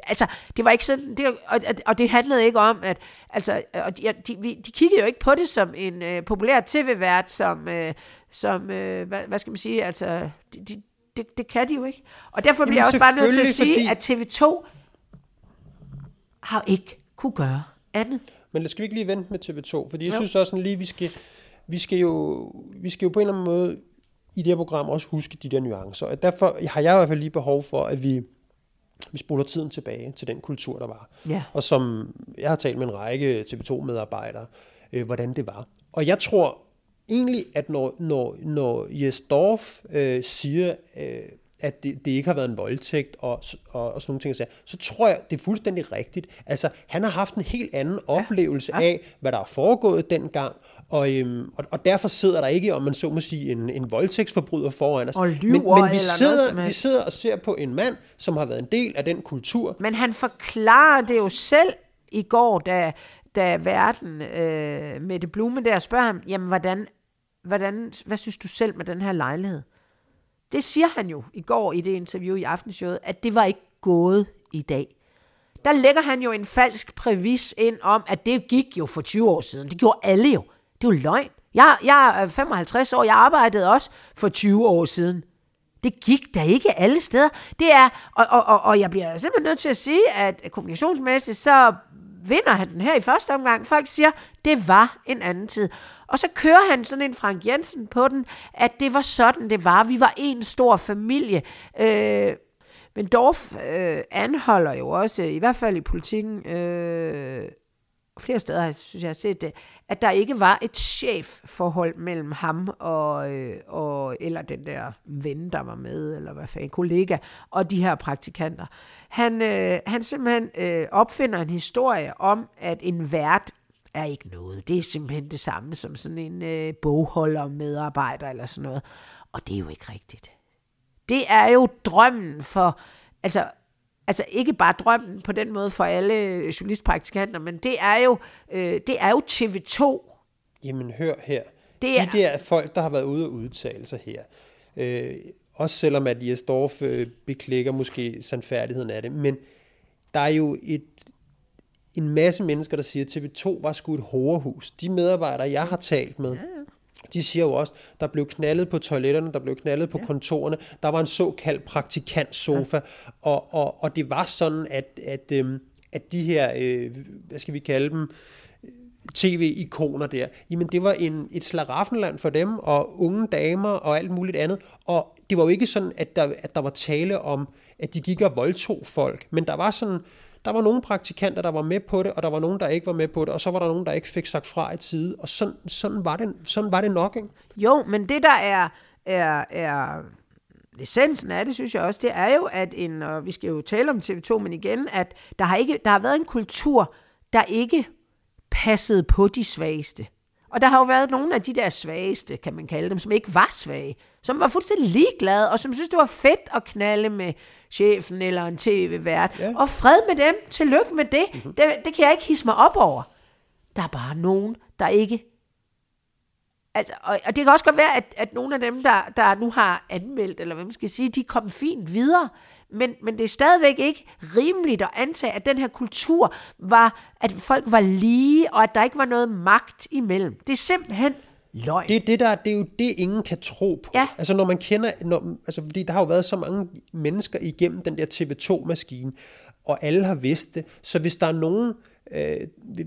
[0.08, 0.25] Altså,
[0.58, 2.98] det var ikke sådan, det, og, og- det handlede ikke om, at,
[3.29, 7.31] altså, og de, de, de kiggede jo ikke på det som en øh, populær tv-vært,
[7.31, 7.93] som, øh,
[8.31, 10.81] som øh, hvad, hvad skal man sige, altså, de, de,
[11.17, 12.03] det, det kan de jo ikke.
[12.31, 14.65] Og derfor bliver Jamen, jeg også bare nødt til at sige, selvfølgelig, at TV2
[16.39, 18.20] har ikke kunne gøre andet.
[18.51, 19.89] Men skal vi ikke lige vente med TV2?
[19.89, 20.17] Fordi jeg Jo.
[20.17, 21.10] synes også sådan lige, vi skal,
[21.67, 22.41] vi skal, jo,
[22.75, 23.77] vi skal jo på en eller anden måde
[24.36, 26.05] i det her program også huske de der nuancer.
[26.05, 28.22] Og derfor har jeg i hvert fald lige behov for, at vi,
[29.12, 31.10] vi spoler tiden tilbage til den kultur, der var.
[31.29, 31.43] Ja.
[31.53, 34.46] Og som jeg har talt med en række TV2-medarbejdere,
[34.93, 35.67] øh, hvordan det var.
[35.93, 36.58] Og jeg tror
[37.10, 41.20] egentlig, at når, når, når Jes Dorf øh, siger, øh,
[41.60, 44.46] at det, det ikke har været en voldtægt og, og, og sådan nogle ting, så,
[44.65, 46.27] så tror jeg, det er fuldstændig rigtigt.
[46.46, 48.81] Altså, han har haft en helt anden oplevelse ja.
[48.81, 50.55] af, hvad der er foregået dengang,
[50.92, 53.92] og, øhm, og, og derfor sidder der ikke, om man så må sige, en, en
[53.92, 55.16] voldtægtsforbryder foran os.
[55.16, 58.38] Og men, lyver men eller vi sidder, vi sidder og ser på en mand, som
[58.38, 61.74] har været en del af den kultur, Men han forklarer det jo selv
[62.12, 62.92] i går, da,
[63.36, 66.88] da verden øh, med det blume der spørger ham, jamen hvordan,
[67.44, 69.62] hvordan, hvad synes du selv med den her lejlighed?
[70.51, 73.62] Det siger han jo i går i det interview i Aftenshowet, at det var ikke
[73.82, 74.96] gået i dag.
[75.66, 79.30] Der lægger han jo en falsk prævis ind om, at det gik jo for 20
[79.30, 79.70] år siden.
[79.70, 80.44] Det gjorde alle jo.
[80.81, 81.29] Det er jo løgn.
[81.53, 85.24] Jeg, jeg er 55 år, jeg arbejdede også for 20 år siden.
[85.83, 87.29] Det gik da ikke alle steder.
[87.59, 91.37] Det er, og, og, og, og jeg bliver simpelthen nødt til at sige, at kommunikationsmæssigt,
[91.37, 91.74] så
[92.25, 93.67] vinder han den her i første omgang.
[93.67, 94.11] Folk siger,
[94.46, 95.70] det var en anden tid.
[96.07, 99.65] Og så kører han sådan en Frank Jensen på den, at det var sådan, det
[99.65, 99.83] var.
[99.83, 101.41] Vi var en stor familie.
[101.79, 102.33] Øh,
[102.96, 107.50] men Dorf øh, anholder jo også, i hvert fald i politikken, øh,
[108.22, 109.51] flere steder har- synes jeg har set det,
[109.90, 115.50] at der ikke var et chefforhold mellem ham og, øh, og eller den der ven,
[115.50, 117.18] der var med, eller hvad fanden, kollega,
[117.50, 118.66] og de her praktikanter.
[119.10, 123.51] Han, øh, han simpelthen øh, opfinder en historie om, at en vært
[123.94, 124.68] er ikke noget.
[124.68, 128.81] Det er simpelthen det samme som sådan en øh, bogholder, medarbejder eller sådan noget.
[129.31, 130.31] Og det er jo ikke rigtigt.
[131.10, 132.79] Det er jo drømmen for,
[133.24, 133.46] altså,
[134.07, 136.14] altså ikke bare drømmen på den måde for alle
[136.61, 138.18] journalistpraktikanter, men det er jo,
[138.51, 140.07] øh, det er jo TV2.
[140.64, 141.44] Jamen hør her.
[141.81, 144.22] Det er- De der folk, der har været ude og udtale sig her,
[144.77, 145.16] øh,
[145.53, 149.37] også selvom at Jes Dorf øh, beklækker måske sandfærdigheden af det, men
[150.14, 150.83] der er jo et,
[151.96, 154.72] en masse mennesker, der siger, at TV2 var sgu et horehus.
[154.72, 156.37] De medarbejdere, jeg har talt med,
[157.14, 160.90] de siger jo også, der blev knaldet på toiletterne, der blev knaldet på kontorerne, der
[160.90, 162.79] var en såkaldt praktikantsofa,
[163.22, 165.59] og, og, og det var sådan, at, at, øhm,
[165.92, 166.92] at de her, øh,
[167.27, 168.09] hvad skal vi kalde dem,
[169.14, 174.11] tv-ikoner der, jamen det var en, et slaraffenland for dem, og unge damer og alt
[174.11, 174.59] muligt andet.
[174.85, 177.48] Og det var jo ikke sådan, at der, at der var tale om,
[177.79, 180.00] at de gik og voldtog folk, men der var sådan,
[180.46, 182.88] der var nogle praktikanter, der var med på det, og der var nogen, der ikke
[182.88, 184.77] var med på det, og så var der nogen, der ikke fik sagt fra i
[184.77, 187.27] tide, og sådan, sådan, var, det, sådan var det nok, ikke?
[187.58, 188.70] Jo, men det der er,
[189.06, 190.01] er, er
[190.80, 193.62] essensen af det, synes jeg også, det er jo, at en, og vi skal jo
[193.62, 196.94] tale om TV2, men igen, at der har, ikke, der har været en kultur,
[197.34, 197.88] der ikke
[198.51, 200.08] passede på de svageste.
[200.50, 203.12] Og der har jo været nogle af de der svageste, kan man kalde dem, som
[203.12, 207.10] ikke var svage, som var fuldstændig ligeglade, og som synes, det var fedt at knalde
[207.10, 207.34] med
[207.72, 209.40] chefen eller en tv-vært.
[209.40, 209.53] Ja.
[209.55, 211.25] Og fred med dem, tillykke med det.
[211.34, 211.53] Mm-hmm.
[211.53, 211.66] det.
[211.86, 213.03] Det kan jeg ikke hisse mig op over.
[213.75, 215.27] Der er bare nogen, der ikke
[216.74, 219.36] Altså, og, og det kan også godt være, at, at nogle af dem, der, der
[219.36, 222.29] nu har anmeldt, eller hvad man skal sige, de kom fint videre,
[222.70, 227.31] men, men det er stadigvæk ikke rimeligt at antage, at den her kultur var, at
[227.31, 230.40] folk var lige, og at der ikke var noget magt imellem.
[230.48, 231.16] Det er simpelthen
[231.53, 231.87] løgn.
[231.87, 233.92] Det er, det, der, det er jo det, ingen kan tro på.
[233.96, 234.07] Ja.
[234.18, 237.81] Altså når man kender, når, altså fordi der har jo været så mange mennesker igennem
[237.81, 239.11] den der TV2-maskine,
[239.66, 240.66] og alle har vidst det.
[240.81, 241.74] Så hvis der er nogen,
[242.11, 242.37] øh,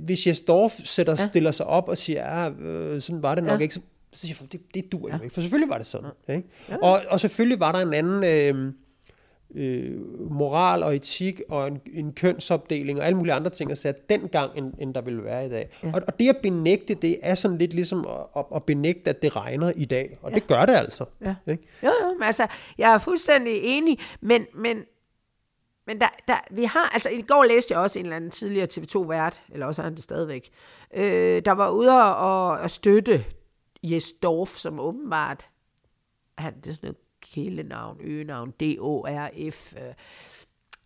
[0.04, 1.26] hvis Jes Dorf sætter, ja.
[1.26, 3.62] stiller sig op og siger, ja, øh, sådan var det nok Ja.
[3.62, 3.80] ikke, så,
[4.12, 5.34] så siger folk, det, det dur jo ikke.
[5.34, 6.10] For selvfølgelig var det sådan.
[6.28, 6.48] Ikke?
[6.82, 8.24] Og, og selvfølgelig var der en anden...
[8.24, 8.72] Øh,
[9.54, 14.00] øh, moral og etik og en, en kønsopdeling og alle mulige andre ting at sætte
[14.10, 15.68] dengang, end, end der ville være i dag.
[15.82, 15.88] Ja.
[15.94, 19.22] Og, og det at benægte det, er sådan lidt ligesom at, at, at benægte, at
[19.22, 20.18] det regner i dag.
[20.22, 20.34] Og ja.
[20.34, 21.04] det gør det altså.
[21.20, 21.34] Ja.
[21.46, 21.62] Ikke?
[21.82, 22.46] Jo, jo, men altså,
[22.78, 24.84] jeg er fuldstændig enig, men, men,
[25.86, 28.68] men der, der, vi har, altså i går læste jeg også en eller anden tidligere
[28.72, 30.50] TV2-vært, eller også er han det stadigvæk,
[30.94, 33.24] øh, der var ude og, og støtte
[33.82, 35.48] Jes Dorf, som åbenbart,
[36.38, 37.03] han, det er sådan noget
[37.34, 39.94] kælenavn, øgenavn, D-O-R-F, øh,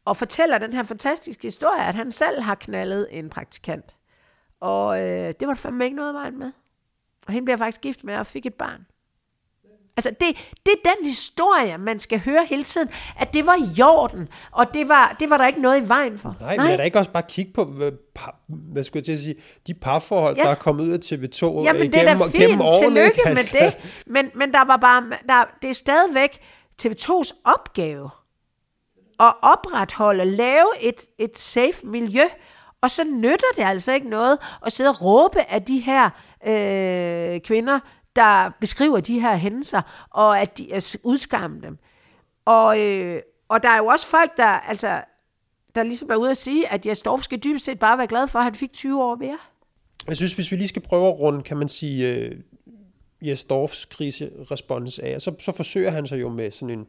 [0.04, 3.96] og fortæller den her fantastiske historie, at han selv har knaldet en praktikant.
[4.60, 6.52] Og øh, det var der fandme ikke noget vejen med.
[7.26, 8.86] Og hende bliver faktisk gift med og fik et barn.
[9.98, 13.82] Altså, det, det er den historie, man skal høre hele tiden, at det var i
[13.82, 16.36] orden, og det var, det var der ikke noget i vejen for.
[16.40, 16.64] Nej, Nej.
[16.64, 17.64] men er der ikke også bare kigge på,
[18.48, 19.34] hvad, skulle jeg til at sige,
[19.66, 20.42] de parforhold, Ja.
[20.42, 22.32] der er kommet ud af TV2 Jamen, øh, det er da fint.
[22.34, 22.86] gennem årene?
[22.86, 23.20] Tillykke ikke?
[23.28, 24.02] med Altså, det.
[24.06, 26.38] Men, men der var bare, der, det er stadigvæk
[26.82, 28.10] TV2's opgave
[29.20, 32.24] at opretholde, lave et, et safe miljø,
[32.82, 36.10] og så nytter det altså ikke noget at sidde og råbe af de her
[36.46, 37.80] øh, kvinder,
[38.16, 41.78] der beskriver de her hændelser, og at de er udskamme dem.
[42.44, 45.02] Og, øh, og der er jo også folk, der, altså,
[45.74, 48.28] der ligesom er ude at sige, at Jes Dorf skal dybest set bare være glad
[48.28, 49.38] for, at han fik 20 år mere.
[50.08, 52.40] Jeg synes, hvis vi lige skal prøve at runde, kan man sige, øh,
[53.22, 56.86] Jes Dorfs kriserespons af, så, så forsøger han sig jo med sådan en,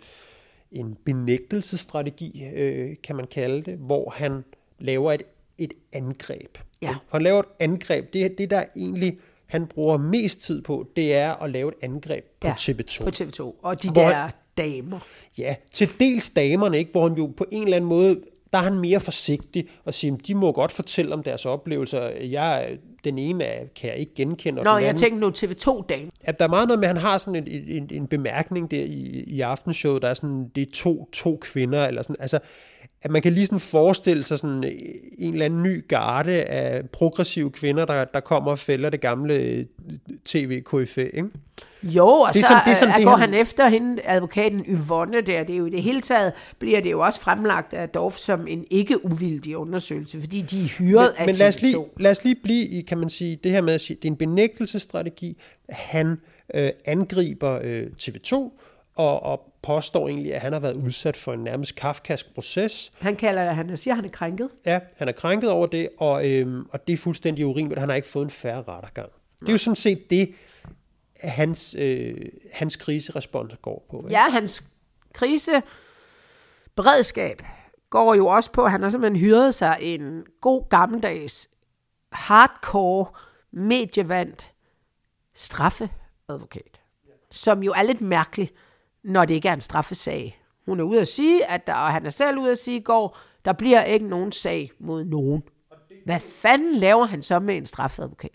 [0.71, 4.43] en benægtelsesstrategi, øh, kan man kalde det, hvor han
[4.79, 5.23] laver et,
[5.57, 6.57] et angreb.
[6.81, 6.95] Ja.
[7.11, 8.13] Han laver et angreb.
[8.13, 9.19] Det, det der egentlig
[9.49, 13.03] han bruger mest tid på, det er at lave et angreb på Ja, TV2.
[13.03, 13.41] På TV2.
[13.63, 14.99] Og de Hvor- der damer.
[15.37, 18.19] Ja, til dels damerne, ikke, hvor han jo på en eller anden måde,
[18.53, 22.09] der er han mere forsigtig og siger, de må godt fortælle om deres oplevelser.
[22.09, 24.61] Jeg, den ene er, kan jeg ikke genkende.
[24.63, 26.09] Nå, jeg anden, tænkte nu TV2-damer.
[26.21, 28.83] at der er meget noget med, at han har sådan en, en, en bemærkning der
[28.83, 32.39] i, i aftenshowet, der er sådan, det er to, to kvinder, eller sådan, altså,
[33.01, 34.63] at man kan lige sådan forestille sig sådan
[35.17, 39.65] en eller anden ny garde af progressive kvinder, der, der kommer og fælder det gamle
[40.25, 41.29] tv-KFA, ikke?
[41.83, 43.67] Jo, og Det er så sådan- det er sådan, øh, det går han- han efter
[43.69, 45.43] hende, advokaten Yvonne der.
[45.43, 48.47] Det er jo i det hele taget, bliver det jo også fremlagt af Dorf som
[48.47, 51.61] en ikke uvildig undersøgelse, fordi de er hyret af men lad os, TV2.
[51.65, 54.05] lige, lad os lige blive i, kan man sige, det her med at sige, det
[54.07, 55.37] er en benægtelsesstrategi.
[55.69, 56.17] Han
[56.53, 58.33] øh, angriber øh, TV2
[58.95, 62.91] og, og påstår egentlig, at han har været udsat for en nærmest kafkask proces.
[62.99, 64.49] Han kalder det, han siger, at han er krænket.
[64.65, 67.79] Ja, han er krænket over det, og, øhm, og det er fuldstændig urimeligt.
[67.79, 69.09] Han har ikke fået en færre rettergang.
[69.39, 70.33] Det er jo sådan set det,
[71.23, 72.15] hans, øh,
[72.53, 73.97] hans kriserespons går på.
[73.97, 74.11] Ikke?
[74.11, 74.63] Ja, hans
[75.13, 77.41] kriseberedskab
[77.89, 81.49] går jo også på, at han har simpelthen hyret sig en god gammeldags,
[82.11, 83.05] hardcore,
[83.51, 84.51] medievandt
[85.33, 86.79] straffeadvokat.
[87.31, 88.51] Som jo er lidt mærkelig,
[89.09, 90.41] når det ikke er en straffesag.
[90.65, 92.81] Hun er ude at sige, at der, og han er selv ude at sige i
[92.81, 95.43] går, der bliver ikke nogen sag mod nogen.
[96.05, 98.29] Hvad fanden laver han så med en straffeadvokat?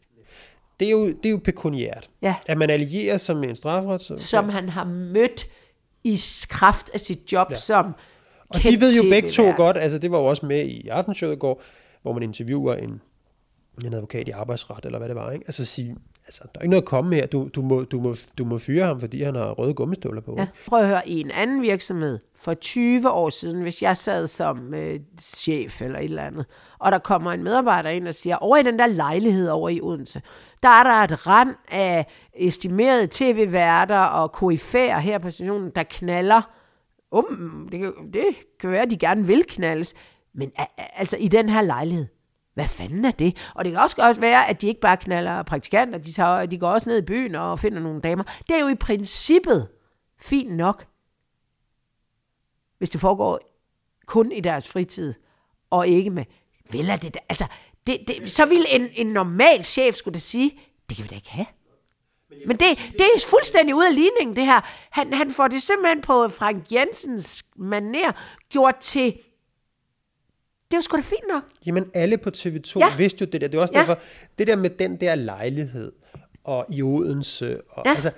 [0.80, 2.10] Det, er jo, det er jo pekuniært.
[2.22, 2.34] Ja.
[2.46, 4.20] At man allierer sig med en strafret.
[4.20, 5.46] Som han har mødt
[6.04, 7.56] i kraft af sit job ja.
[7.56, 7.94] som
[8.48, 11.32] Og de ved jo begge to godt, altså det var jo også med i aftenshowet
[11.32, 11.62] i går,
[12.02, 13.00] hvor man interviewer en,
[13.84, 15.44] en advokat i arbejdsret, eller hvad det var, ikke?
[15.46, 15.96] Altså sige,
[16.42, 18.58] altså der er ikke noget at komme her, du, du, må, du, må, du må
[18.58, 20.34] fyre ham, fordi han har røde gummistøvler på.
[20.38, 20.46] Ja.
[20.66, 24.74] Prøv at høre, i en anden virksomhed for 20 år siden, hvis jeg sad som
[24.74, 26.46] øh, chef eller et eller andet,
[26.78, 29.80] og der kommer en medarbejder ind og siger, over i den der lejlighed over i
[29.80, 30.22] Odense,
[30.62, 36.42] der er der et rand af estimerede tv-værter og koryfærer her på stationen, der knaller.
[37.10, 38.26] Um, det, det
[38.60, 39.94] kan være, at de gerne vil knaldes,
[40.34, 42.06] men altså i den her lejlighed,
[42.54, 43.36] hvad fanden er det?
[43.54, 46.58] Og det kan også godt være, at de ikke bare knaller praktikanter, de, tager, de
[46.58, 48.24] går også ned i byen og finder nogle damer.
[48.48, 49.68] Det er jo i princippet
[50.20, 50.86] fint nok,
[52.78, 53.40] hvis det foregår
[54.06, 55.14] kun i deres fritid,
[55.70, 56.24] og ikke med,
[56.70, 57.46] vel er det da, altså,
[57.86, 61.14] det, det, så ville en, en normal chef skulle da sige, det kan vi da
[61.14, 61.46] ikke have.
[62.46, 64.60] Men det, det er fuldstændig ude af ligningen, det her.
[64.90, 68.12] Han, han får det simpelthen på Frank Jensens maner
[68.48, 69.18] gjort til,
[70.74, 71.42] det var sgu da fint nok.
[71.66, 72.96] Jamen alle på TV2 Ja.
[72.96, 73.48] vidste jo det der.
[73.48, 73.80] Det er også Ja.
[73.80, 73.98] derfor,
[74.38, 75.92] det der med den der lejlighed,
[76.44, 77.60] og i Odense.
[77.70, 77.90] Og, Ja.
[77.90, 78.10] altså,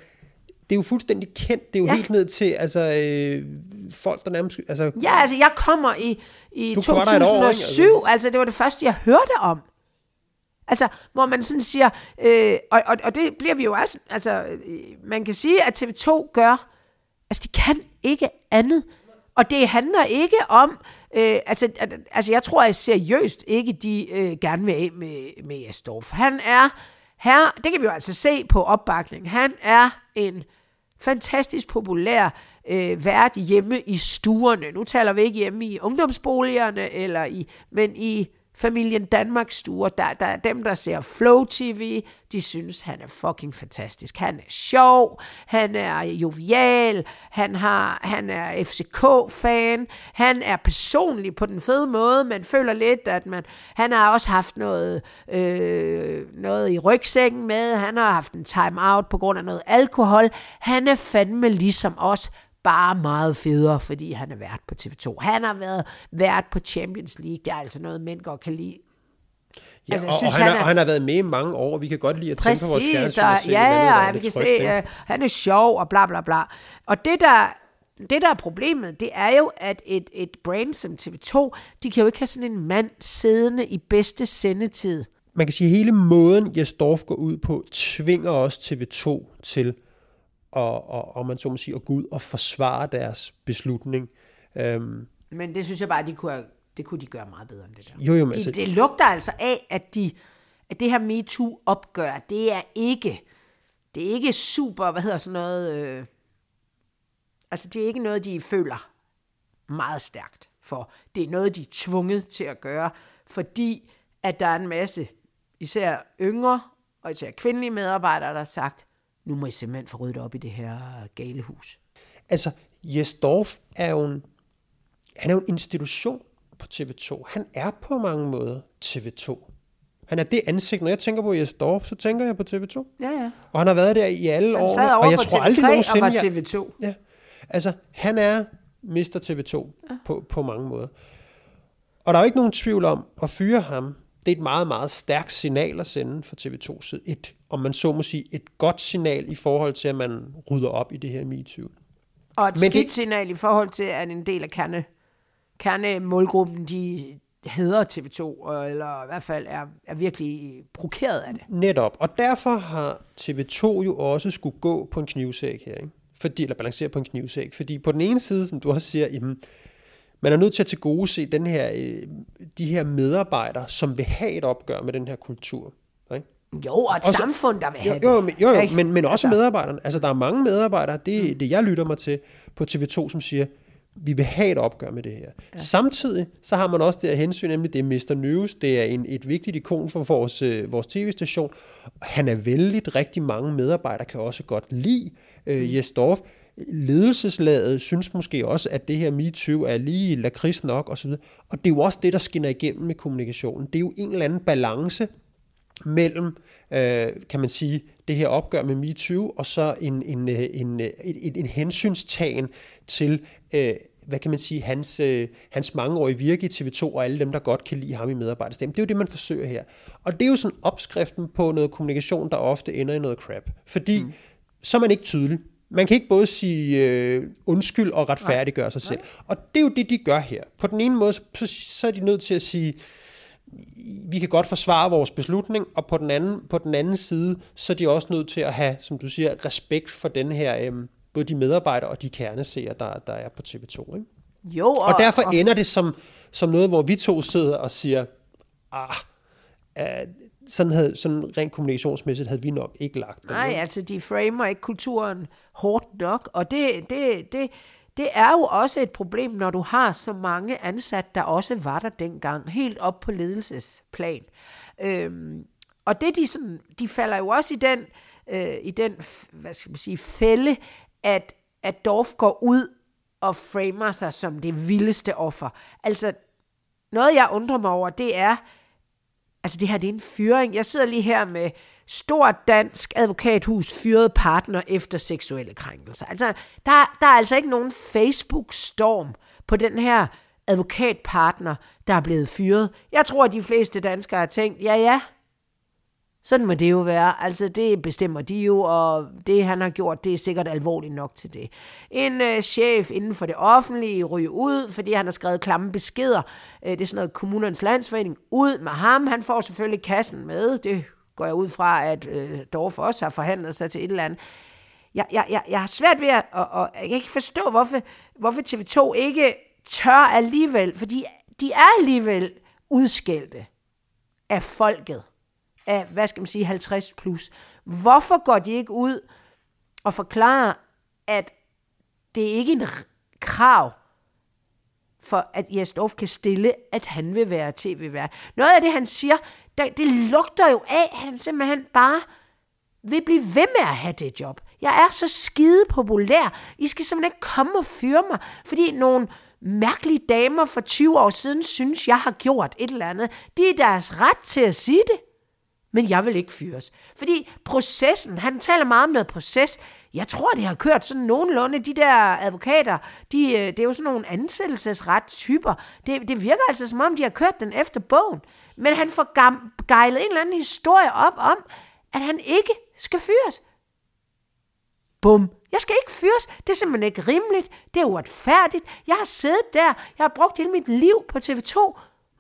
[0.71, 1.73] det er jo fuldstændig kendt.
[1.73, 1.95] Det er jo Ja.
[1.95, 3.45] helt ned til altså, øh,
[3.95, 4.61] folk, der nærmest...
[4.69, 7.57] Altså, Ja, altså jeg kommer i, i Du var der et år, ikke?
[7.57, 8.03] 2007, altså.
[8.13, 9.59] altså det var det første, jeg hørte om.
[10.69, 11.91] Altså, hvor man sådan siger,
[12.23, 15.83] øh, og, og, og det bliver vi jo også, altså, øh, man kan sige, at
[15.83, 16.69] TV2 gør,
[17.31, 18.83] altså de kan ikke andet.
[19.35, 20.79] Og det handler ikke om,
[21.17, 21.69] øh, altså,
[22.11, 26.11] altså jeg tror at seriøst ikke, de øh, gerne vil af med, med Jesdorf.
[26.11, 26.69] Han er
[27.19, 30.43] her, det kan vi jo altså se på opbakning, han er en
[31.01, 34.71] fantastisk populær øh, vært hjemme i stuerne.
[34.71, 39.89] Nu taler vi ikke hjemme i ungdomsboligerne, eller i, men i familien Danmarks stuer.
[39.89, 44.17] Der, der er dem, der ser Flow TV, de synes, han er fucking fantastisk.
[44.17, 51.47] Han er sjov, han er jovial, han, har, han er FCK-fan, han er personlig på
[51.47, 56.71] den fede måde, man føler lidt, at man, han har også haft noget, øh, noget
[56.73, 60.31] i rygsækken med, han har haft en time-out på grund af noget alkohol.
[60.61, 62.31] Han er fandme ligesom os,
[62.67, 65.15] bare meget federe, fordi han er vært på TV2.
[65.21, 67.39] Han har været vært på Champions League.
[67.45, 68.79] Det er altså noget, mænd godt kan lide.
[69.89, 71.55] ja, altså, jeg og, synes, og, han, han er, han har været med i mange
[71.55, 73.51] år, og vi kan godt lide at tænke på vores Præcis, fjernsyn og, og se,
[73.51, 76.43] ja, ja, er vi kan trygt, se, øh, han er sjov og bla bla bla.
[76.87, 77.57] Og det der,
[78.11, 81.51] det der er problemet, det er jo, at et, et brand som TV2,
[81.83, 85.05] de kan jo ikke have sådan en mand siddende i bedste sendetid.
[85.35, 89.75] man kan sige, at hele måden, Jes Dorf går ud på, tvinger også TV2 til
[90.57, 94.09] at, og, og man så må sige, at gå ud og forsvare deres beslutning.
[94.57, 96.45] Øhm, Men det synes jeg bare, de kunne,
[96.77, 98.05] det kunne de gøre meget bedre end det der.
[98.05, 100.11] jo, jo, men altså, Det, det lugter altså af, at, de,
[100.71, 103.23] at det her MeToo-opgør, det er ikke,
[103.95, 106.05] det er ikke super, hvad hedder sådan noget, øh,
[107.51, 108.91] altså det er ikke noget, de føler
[109.69, 110.91] meget stærkt for.
[111.15, 112.91] Det er noget, de er tvunget til at gøre,
[113.27, 113.91] fordi
[114.23, 115.09] at der er en masse,
[115.61, 116.61] især yngre
[117.03, 118.86] og især kvindelige medarbejdere, der har sagt,
[119.27, 120.79] nu må I simpelthen få ryddet op i det her
[121.15, 121.79] galehus.
[122.29, 122.51] altså,
[122.85, 124.25] Jes Dorf er jo en,
[125.17, 126.21] han er jo en institution
[126.59, 127.23] på TV2.
[127.29, 129.53] Han er på mange måder TV2.
[130.07, 130.83] Han er det ansigt.
[130.83, 132.97] Når jeg tænker på Jes Dorf, så tænker jeg på TV2.
[133.01, 133.31] Ja, ja.
[133.53, 134.75] Og han har været der i alle Han år.
[134.75, 136.73] sad over og jeg på tror TV3 aldrig og nogensinde, var jeg, TV2.
[136.83, 136.95] Ja,
[137.49, 138.45] altså han er
[138.83, 139.19] Mr.
[139.25, 139.99] TV2 ja.
[140.05, 140.87] på, på mange måder.
[142.05, 143.95] Og der er jo ikke nogen tvivl om, at fyre ham,
[144.27, 147.01] det er et meget, meget stærkt signal at sende for TV2 side.
[147.07, 150.69] Et, om man så må sige, et godt signal i forhold til, at man rydder
[150.69, 151.69] op i det her MeToo.
[152.37, 154.85] Og et Men skidt det- signal i forhold til, at en del af kerne,
[155.59, 161.43] kernemålgruppen, de hedder TV2, og- eller i hvert fald er, er virkelig provokeret af det.
[161.49, 161.97] Netop.
[162.01, 165.75] Og derfor har TV2 jo også skulle gå på en knivsæk her.
[165.75, 165.89] Ikke?
[166.21, 167.55] Fordi, eller balancere på en knivsæk.
[167.55, 169.37] Fordi på den ene side, som du også siger, jamen,
[170.27, 172.03] man er nødt til at tilgodese den her, øh,
[172.59, 175.73] de her medarbejdere, som vil have et opgør med den her kultur.
[176.15, 176.27] Ikke?
[176.67, 178.25] Jo, og et Og så- samfund, der vil have Jo, jo, det.
[178.25, 178.75] men, jo, jo Ikke?
[178.75, 179.79] men, men også Altså- medarbejderne.
[179.85, 182.19] Altså, der er mange medarbejdere, det er det, jeg lytter mig til
[182.55, 183.47] på TV2, som siger,
[183.95, 185.29] vi vil have et opgør med det her.
[185.55, 185.59] Ja.
[185.59, 188.15] Samtidig så har man også det her hensyn, nemlig det er Mr.
[188.15, 191.51] News, det er en, et vigtigt ikon for vores, øh, vores tv-station.
[192.03, 195.11] Han er vældig, rigtig mange medarbejdere kan også godt lide
[195.47, 196.19] øh, Jes Dorf.
[196.69, 201.11] Ledelseslaget synes måske også, at det her MeToo er lige lakrids nok osv.
[201.49, 203.67] Og det er jo også det, der skinner igennem med kommunikationen.
[203.67, 205.09] Det er jo en eller anden balance
[205.85, 206.27] mellem,
[206.71, 210.81] øh, kan man sige, det her opgør med MeToo, og så en, en, øh, en,
[210.81, 212.49] øh, en, en hensynstagen
[212.87, 213.21] til,
[213.55, 213.75] øh,
[214.07, 217.39] hvad kan man sige, hans, øh, hans mangeårige virke i TV2, og alle dem, der
[217.39, 218.75] godt kan lide ham i medarbejderstemmen.
[218.75, 219.65] Det er jo det, man forsøger her.
[220.05, 223.51] Og det er jo sådan opskriften på noget kommunikation, der ofte ender i noget crap.
[223.67, 224.13] Fordi mm.
[224.63, 225.39] så er man ikke tydelig.
[225.71, 229.01] Man kan ikke både sige øh, undskyld og retfærdiggøre sig selv.
[229.27, 230.43] Og det er jo det, de gør her.
[230.59, 232.75] På den ene måde, så, så er de nødt til at sige,
[234.11, 237.73] vi kan godt forsvare vores beslutning, og på den anden, på den anden side, så
[237.73, 240.89] er de også nødt til at have, som du siger, respekt for den her, øhm,
[241.13, 243.97] både de medarbejdere og de kerneseere, der, der er på TV2.
[243.97, 244.07] Ikke?
[244.45, 245.97] Jo, og, Og derfor og, ender det som,
[246.31, 248.05] som noget, hvor vi to sidder og siger,
[248.73, 248.97] ah,
[250.47, 253.31] sådan, havde, sådan rent kommunikationsmæssigt havde vi nok ikke lagt den.
[253.31, 257.51] Nej, altså de framer ikke kulturen hårdt nok, og det, det, det,
[257.97, 261.79] det er jo også et problem, når du har så mange ansat, der også var
[261.79, 264.23] der dengang, helt op på ledelsesplan.
[264.81, 265.47] Øhm,
[265.85, 267.79] og det de sådan, de falder jo også i den,
[268.29, 268.93] øh, i den
[269.33, 270.57] hvad skal man sige, fælde,
[271.03, 272.69] at, at Dorf går ud
[273.21, 275.49] og framer sig som det vildeste offer.
[275.83, 276.13] Altså,
[276.93, 278.37] noget jeg undrer mig over, det er,
[279.47, 280.55] Altså det her, det er en fyring.
[280.55, 281.51] Jeg sidder lige her med
[281.87, 286.07] stort dansk advokathus fyret partner efter seksuelle krænkelser.
[286.07, 286.27] Altså,
[286.67, 289.15] der, der er altså ikke nogen Facebook-storm
[289.47, 290.07] på den her
[290.47, 291.55] advokatpartner,
[291.87, 292.71] der er blevet fyret.
[292.93, 295.01] Jeg tror, at de fleste danskere har tænkt, ja ja,
[296.27, 297.23] sådan må det jo være.
[297.23, 301.15] Altså, det bestemmer de jo, og det, han har gjort, det er sikkert alvorligt nok
[301.15, 301.53] til det.
[301.91, 306.23] En øh, chef inden for det offentlige ryger ud, fordi han har skrevet klamme beskeder.
[306.65, 308.17] Øh, det er sådan noget kommunernes landsforening.
[308.31, 309.07] Ud med ham.
[309.07, 310.59] Han får selvfølgelig kassen med.
[310.59, 310.85] Det
[311.17, 314.19] går jeg ud fra, at øh, Dorf også har forhandlet sig til et eller andet.
[314.95, 317.81] Jeg, jeg, jeg, jeg har svært ved at, og, og jeg kan ikke forstå, hvorfor,
[318.19, 319.35] hvorfor TV2 ikke
[319.67, 321.05] tør alligevel, fordi
[321.41, 322.33] de er alligevel
[322.71, 323.47] udskældte
[324.31, 325.03] af folket
[325.67, 327.31] af, hvad skal man sige, 50 plus.
[327.65, 329.09] Hvorfor går de ikke ud
[329.85, 330.53] og forklarer,
[331.07, 331.33] at
[332.15, 332.67] det er ikke en
[333.21, 333.73] krav
[335.01, 338.13] for, at Jesdorf kan stille, at han vil være tv-vært.
[338.37, 339.17] Noget af det, han siger,
[339.59, 342.01] der, det lugter jo af, at han simpelthen bare
[342.83, 344.41] vil blive ved med at have det job.
[344.61, 346.41] Jeg er så skide populær.
[346.59, 349.09] I skal simpelthen ikke komme og fyre mig, fordi nogle
[349.41, 353.11] mærkelige damer for 20 år siden synes, jeg har gjort et eller andet.
[353.37, 355.01] Det er deres ret til at sige det
[355.77, 356.73] men jeg vil ikke fyres.
[356.99, 359.59] Fordi processen, han taler meget om noget proces.
[359.95, 361.59] Jeg tror, det har kørt sådan nogenlunde.
[361.59, 362.79] De der advokater,
[363.13, 365.55] de, øh, det er jo sådan nogle ansættelsesret typer.
[365.87, 368.21] Det, det virker altså som om, de har kørt den efter bogen.
[368.57, 369.13] Men han får
[369.67, 371.37] gejlet en eller anden historie op om,
[371.93, 373.43] at han ikke skal fyres.
[375.01, 375.31] Bum.
[375.53, 376.27] Jeg skal ikke fyres.
[376.27, 377.49] Det er simpelthen ikke rimeligt.
[377.75, 378.65] Det er uretfærdigt.
[378.87, 379.75] Jeg har siddet der.
[379.99, 381.57] Jeg har brugt hele mit liv på TV2.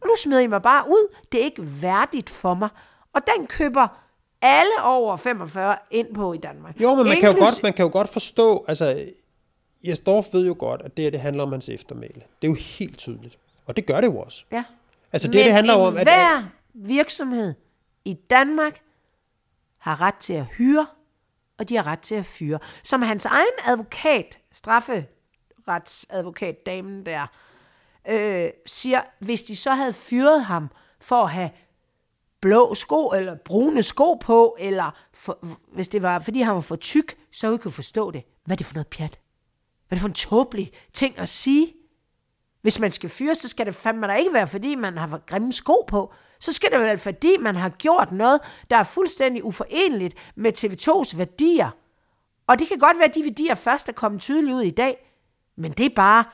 [0.00, 1.14] Og nu smider I mig bare ud.
[1.32, 2.68] Det er ikke værdigt for mig.
[3.16, 3.88] Og den køber
[4.42, 6.80] alle over 45 ind på i Danmark.
[6.80, 9.06] Jo, men man, kan jo godt, man kan jo godt forstå, altså,
[9.84, 12.14] Jesdorf ved jo godt, at det her, det handler om hans eftermæle.
[12.14, 13.38] Det er jo helt tydeligt.
[13.66, 14.44] Og det gør det jo også.
[14.52, 14.64] Ja.
[15.12, 16.02] Altså, det, men det handler om, at...
[16.02, 16.42] hver
[16.74, 17.54] virksomhed
[18.04, 18.80] i Danmark
[19.78, 20.86] har ret til at hyre,
[21.58, 22.58] og de har ret til at fyre.
[22.82, 27.26] Som hans egen advokat, strafferetsadvokat, damen der,
[28.08, 31.50] øh, siger, hvis de så havde fyret ham for at have
[32.40, 35.38] blå sko, eller brune sko på, eller for,
[35.72, 38.22] hvis det var, fordi han var for tyk, så vi kunne forstå det.
[38.44, 39.20] Hvad er det for noget pjat?
[39.88, 41.74] Hvad er det for en tåbelig ting at sige?
[42.62, 45.22] Hvis man skal fyre, så skal det fandme da ikke være, fordi man har for
[45.26, 46.12] grimme sko på.
[46.40, 51.16] Så skal det være, fordi man har gjort noget, der er fuldstændig uforeneligt med TV2's
[51.16, 51.70] værdier.
[52.46, 55.12] Og det kan godt være, at de værdier først er kommet tydeligt ud i dag,
[55.56, 56.24] men det er bare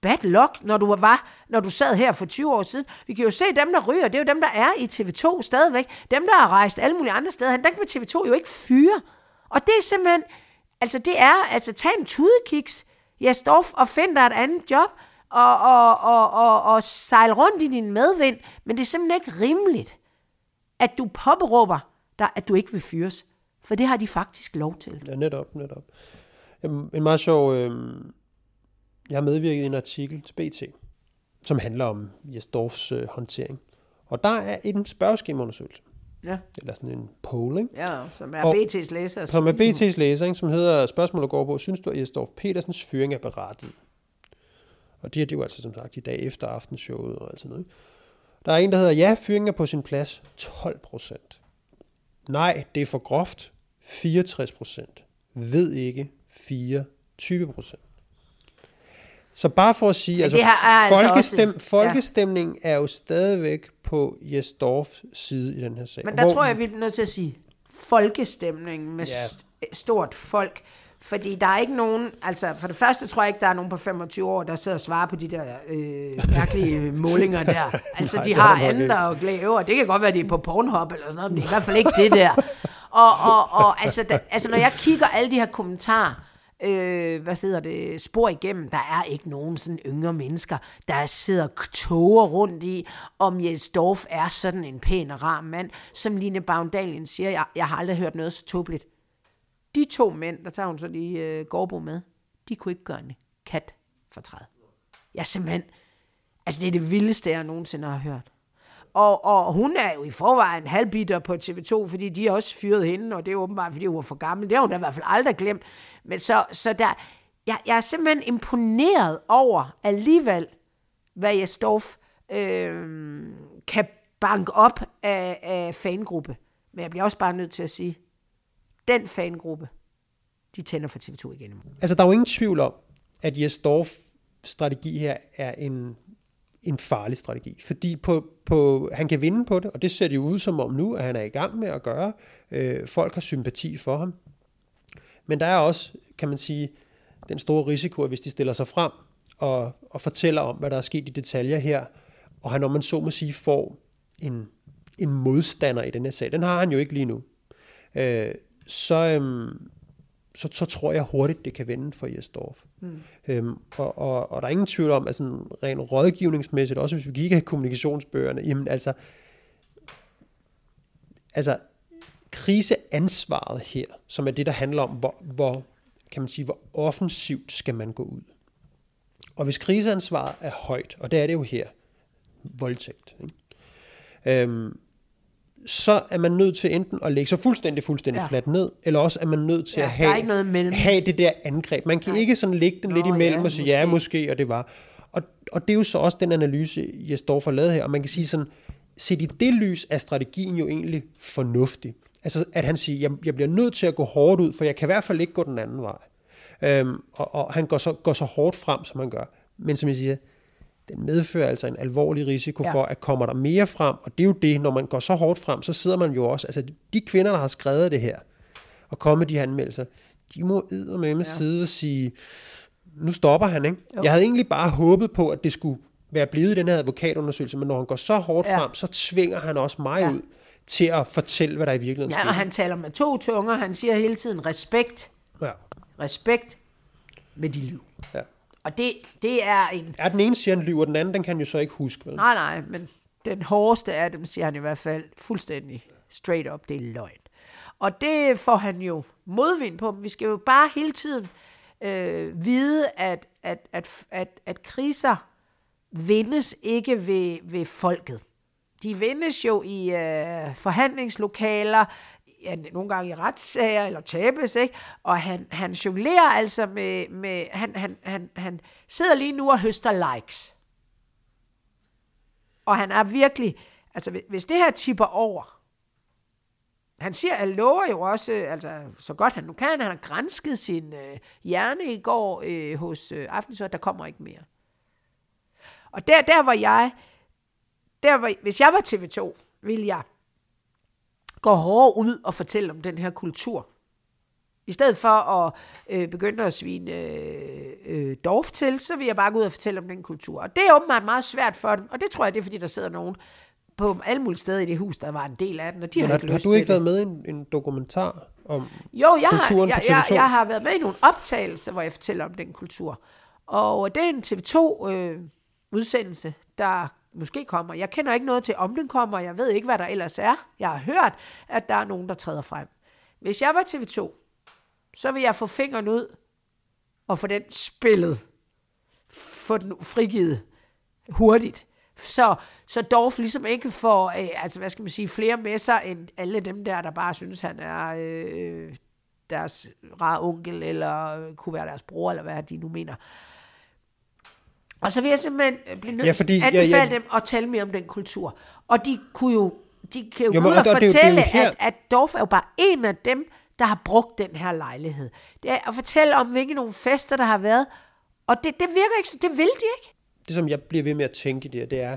[0.00, 2.86] bad luck, når du var, når du sad her for 20 år siden.
[3.06, 5.42] Vi kan jo se dem, der ryger, det er jo dem, der er i TV2
[5.42, 5.88] stadigvæk.
[6.10, 9.00] Dem, der har rejst alle mulige andre steder, den kan TV2 jo ikke fyre.
[9.48, 10.22] Og det er simpelthen,
[10.80, 12.86] altså det er, altså tag en tudekiks,
[13.20, 14.90] Jesdorf, og find dig et andet job,
[15.30, 19.44] og, og, og, og, og sejle rundt i din medvind, men det er simpelthen ikke
[19.44, 19.96] rimeligt,
[20.78, 21.78] at du påberåber
[22.18, 23.26] dig, at du ikke vil fyres.
[23.64, 25.02] For det har de faktisk lov til.
[25.06, 25.82] Ja, netop, netop.
[26.64, 27.70] Øhm, en meget sjov øh,
[29.10, 30.62] jeg har medvirket i en artikel til BT,
[31.42, 33.60] som handler om Jesdorfs øh, håndtering.
[34.06, 35.82] Og der er en spørgeskemaundersøgelse.
[36.24, 36.38] Ja.
[36.58, 37.70] Eller sådan en polling.
[37.76, 39.26] Ja, som er og, BT's læser.
[39.26, 42.84] Som er BT's læser, ikke, som hedder, spørgsmålet går på, synes du, at Jesdorf Petersens
[42.84, 43.74] fyring er berettiget?
[45.00, 47.50] Og det er det jo altså som sagt i dag efter aftenshowet og alt sådan
[47.50, 47.66] noget.
[48.46, 51.40] Der er en, der hedder, ja, fyringen er på sin plads, 12 procent.
[52.28, 55.04] Nej, det er for groft, 64 procent.
[55.34, 57.82] Ved ikke, 24 procent.
[59.34, 62.70] Så bare for at sige, altså, altså folkestem, også, folkestemningen ja.
[62.70, 66.04] er jo stadigvæk på Jes Dorfs side i den her sag.
[66.04, 67.38] Men der Hvor, tror jeg, vi er nødt til at sige
[67.70, 69.66] folkestemningen med ja.
[69.72, 70.62] stort folk.
[71.02, 73.70] Fordi der er ikke nogen, altså for det første tror jeg ikke, der er nogen
[73.70, 77.78] på 25 år, der sidder og svarer på de der øh, mærkelige målinger der.
[77.96, 80.36] Altså Nej, de har andet og glæde og det kan godt være, de er på
[80.36, 82.30] Pornhub eller sådan noget, men det er i hvert fald ikke det der.
[82.90, 86.14] Og, og, og altså, da, altså når jeg kigger alle de her kommentarer,
[86.62, 88.68] øh, hvad hedder det, spor igennem.
[88.68, 92.86] Der er ikke nogen sådan yngre mennesker, der sidder toger rundt i,
[93.18, 95.70] om Jens Dorf er sådan en pæn og rar mand.
[95.94, 98.86] Som Line Baundalien siger, jeg, jeg har aldrig hørt noget så tåbeligt.
[99.74, 102.00] De to mænd, der tager hun så lige øh, Gårdbo med,
[102.48, 103.12] de kunne ikke gøre en
[103.46, 103.74] kat
[104.10, 104.46] for træet.
[105.14, 105.62] Jeg simpelthen,
[106.46, 108.30] altså det er det vildeste, jeg nogensinde har hørt.
[108.94, 112.86] Og, og hun er jo i forvejen halvbitter på TV2, fordi de har også fyret
[112.86, 114.48] hende, og det er åbenbart, fordi hun var for gammel.
[114.48, 115.62] Det har hun da i hvert fald aldrig glemt.
[116.04, 116.94] Men så, så der,
[117.46, 120.46] jeg, jeg er simpelthen imponeret over alligevel,
[121.14, 121.96] hvad jeg Stof
[122.32, 123.26] øh,
[123.66, 123.86] kan
[124.20, 126.36] banke op af, af fangruppe.
[126.72, 127.96] Men jeg bliver også bare nødt til at sige,
[128.88, 129.68] den fangruppe,
[130.56, 131.62] de tænder for TV2 igen.
[131.80, 132.74] Altså, der er jo ingen tvivl om,
[133.22, 133.92] at Jes Dorf
[134.44, 135.96] strategi her er en
[136.62, 140.14] en farlig strategi, fordi på, på, han kan vinde på det, og det ser det
[140.14, 142.12] jo ud som om nu, at han er i gang med at gøre.
[142.50, 144.14] Øh, folk har sympati for ham.
[145.26, 146.68] Men der er også, kan man sige,
[147.28, 148.90] den store risiko, at hvis de stiller sig frem
[149.38, 151.84] og, og fortæller om, hvad der er sket i detaljer her,
[152.42, 153.78] og han, når man så må sige, får
[154.18, 154.48] en,
[154.98, 156.32] en modstander i den her sag.
[156.32, 157.22] Den har han jo ikke lige nu.
[157.94, 158.34] Øh,
[158.66, 159.70] så, øhm,
[160.34, 162.62] så, så tror jeg hurtigt, det kan vende for Jesdorf.
[162.80, 163.02] Mm.
[163.28, 167.06] Øhm, og, og, og der er ingen tvivl om, at sådan rent rådgivningsmæssigt, også hvis
[167.06, 168.92] vi kigger i kommunikationsbøgerne, jamen altså,
[171.34, 171.58] altså
[172.30, 175.62] kriseansvaret her, som er det, der handler om, hvor, hvor,
[176.10, 178.20] kan man sige, hvor offensivt skal man gå ud.
[179.36, 181.68] Og hvis kriseansvaret er højt, og det er det jo her,
[182.42, 183.34] voldtægt, ikke?
[184.26, 184.78] Øhm,
[185.66, 188.26] så er man nødt til enten at lægge sig fuldstændig, fuldstændig ja.
[188.26, 191.30] fladt ned, eller også er man nødt til Ja, at have, noget have det der
[191.44, 191.86] angreb.
[191.86, 192.20] Man kan Nej.
[192.20, 193.94] ikke sådan lægge den lidt Nå, imellem ja, og sige, ja, måske.
[194.18, 194.72] måske, og det var.
[195.12, 197.90] Og, og det er jo så også den analyse, jeg står for lavet her, og
[197.90, 198.46] man kan sige sådan,
[198.96, 201.94] set i det lys er strategien jo egentlig fornuftig.
[202.24, 204.76] Altså, at han siger, jeg, jeg bliver nødt til at gå hårdt ud, for jeg
[204.76, 205.98] kan i hvert fald ikke gå den anden vej.
[206.62, 209.24] Øhm, og, og han går så, går så hårdt frem, som han gør.
[209.58, 210.16] Men som jeg siger,
[210.96, 212.72] den medfører altså en alvorlig risiko Ja.
[212.72, 215.14] for, at kommer der mere frem, og det er jo det, når man går så
[215.14, 216.62] hårdt frem, så sidder man jo også, altså
[216.92, 218.18] de kvinder, der har skrevet det her,
[218.88, 219.84] og kommet de her anmeldelser,
[220.34, 221.22] de må med ja.
[221.24, 222.12] sidde og sige,
[222.96, 223.76] nu stopper han, ikke?
[223.96, 224.02] Jo.
[224.02, 225.80] Jeg havde egentlig bare håbet på, at det skulle
[226.10, 228.58] være blevet i den her advokatundersøgelse, men når han går så hårdt Ja.
[228.58, 230.10] frem, så tvinger han også mig Ja.
[230.10, 230.20] ud
[230.66, 233.56] til at fortælle, hvad der i virkeligheden Ja, og han taler med to tunger.
[233.56, 235.10] Han siger hele tiden respekt,
[235.42, 235.50] Ja.
[236.00, 236.58] respekt
[237.36, 237.84] med de liv.
[238.14, 238.20] Ja.
[238.64, 238.92] Og det,
[239.22, 239.94] det er en...
[239.98, 242.06] ja, den ene siger, han lyver, den anden, den kan jo så ikke huske.
[242.06, 242.16] Vel?
[242.16, 242.88] Nej, nej, men
[243.24, 247.20] den hårdeste af dem, siger han i hvert fald fuldstændig straight up, det er løgn.
[247.78, 249.90] Og det får han jo modvind på.
[249.90, 251.28] Vi skal jo bare hele tiden
[251.80, 255.16] øh, vide, at, at, at, at, at kriser
[255.90, 258.22] vindes ikke ved, ved folket.
[258.82, 261.84] De vindes jo i øh, forhandlingslokaler,
[262.42, 264.74] ja, nogle gange i retssager, eller tabes, ikke?
[265.02, 269.60] Og han, han jonglerer altså med, med han, han, han, han sidder lige nu og
[269.60, 270.56] høster likes.
[272.64, 273.56] Og han er virkelig,
[273.94, 275.60] altså hvis- det her tipper over,
[277.00, 280.58] han siger, han lover jo også, altså så godt han nu kan, han har grænsket
[280.58, 284.40] sin øh, hjerne i går øh, hos øh, Aftensø, der kommer ikke mere.
[285.90, 286.92] Og der, der var jeg,
[288.02, 290.02] der var, hvis jeg var TV2, ville jeg
[291.40, 293.66] gå hårdere ud og fortælle om den her kultur.
[294.66, 295.52] I stedet for at
[295.90, 299.52] øh, begynde at svine øh, øh, Dorf til, så vil jeg bare gå ud og
[299.52, 300.42] fortælle om den kultur.
[300.42, 302.58] Og det er åbenbart meget svært for dem, og det tror jeg, det er, fordi
[302.58, 303.16] der sidder nogen
[303.76, 306.00] på alle mulige steder i det hus, der var en del af den, og de
[306.00, 306.68] Men har, har, ikke har du ikke det.
[306.68, 308.66] været med i en, en dokumentar om...
[308.92, 310.14] Jo, jeg har, kulturen jeg, på jeg, TV2?
[310.14, 313.00] jeg har været med i nogle optagelser, hvor jeg fortæller om den kultur.
[313.46, 317.74] Og det er en TV2-udsendelse, øh, der måske kommer.
[317.74, 319.18] Jeg kender ikke noget til, om den kommer.
[319.18, 320.46] Jeg ved ikke, hvad der ellers er.
[320.58, 321.14] Jeg har hørt,
[321.48, 322.68] at der er nogen, der træder frem.
[323.20, 324.10] Hvis jeg var TV2,
[324.96, 326.16] så vil jeg få fingeren ud
[327.08, 328.26] og få den spillet.
[329.10, 330.42] Få den frigivet
[331.08, 331.66] hurtigt.
[331.96, 332.34] Så,
[332.66, 336.08] så Dorf ligesom ikke får, øh, altså hvad skal man sige, flere med sig, end
[336.16, 338.74] alle dem der, der bare synes, han er øh,
[339.30, 339.66] deres
[340.00, 342.94] rare onkel, eller kunne være deres bror, eller hvad de nu mener.
[344.80, 346.94] Og så vil jeg simpelthen øh, blive nødt Ja, til fordi- at ja, anbefale ja.
[346.94, 348.38] dem at tale mere om den kultur.
[348.68, 349.54] Og de kunne jo,
[349.94, 351.56] de kan jo, Jo, ud og og det er jo- det er fortælle, her- at,
[351.58, 355.10] at Dorf er jo bare en af dem, der har brugt den her lejlighed.
[355.42, 357.66] Det er at fortælle om, hvilke nogle fester, der har været.
[358.26, 359.94] Og det, det virker ikke, så det vil de ikke.
[360.28, 361.96] det, som jeg bliver ved med at tænke i det er,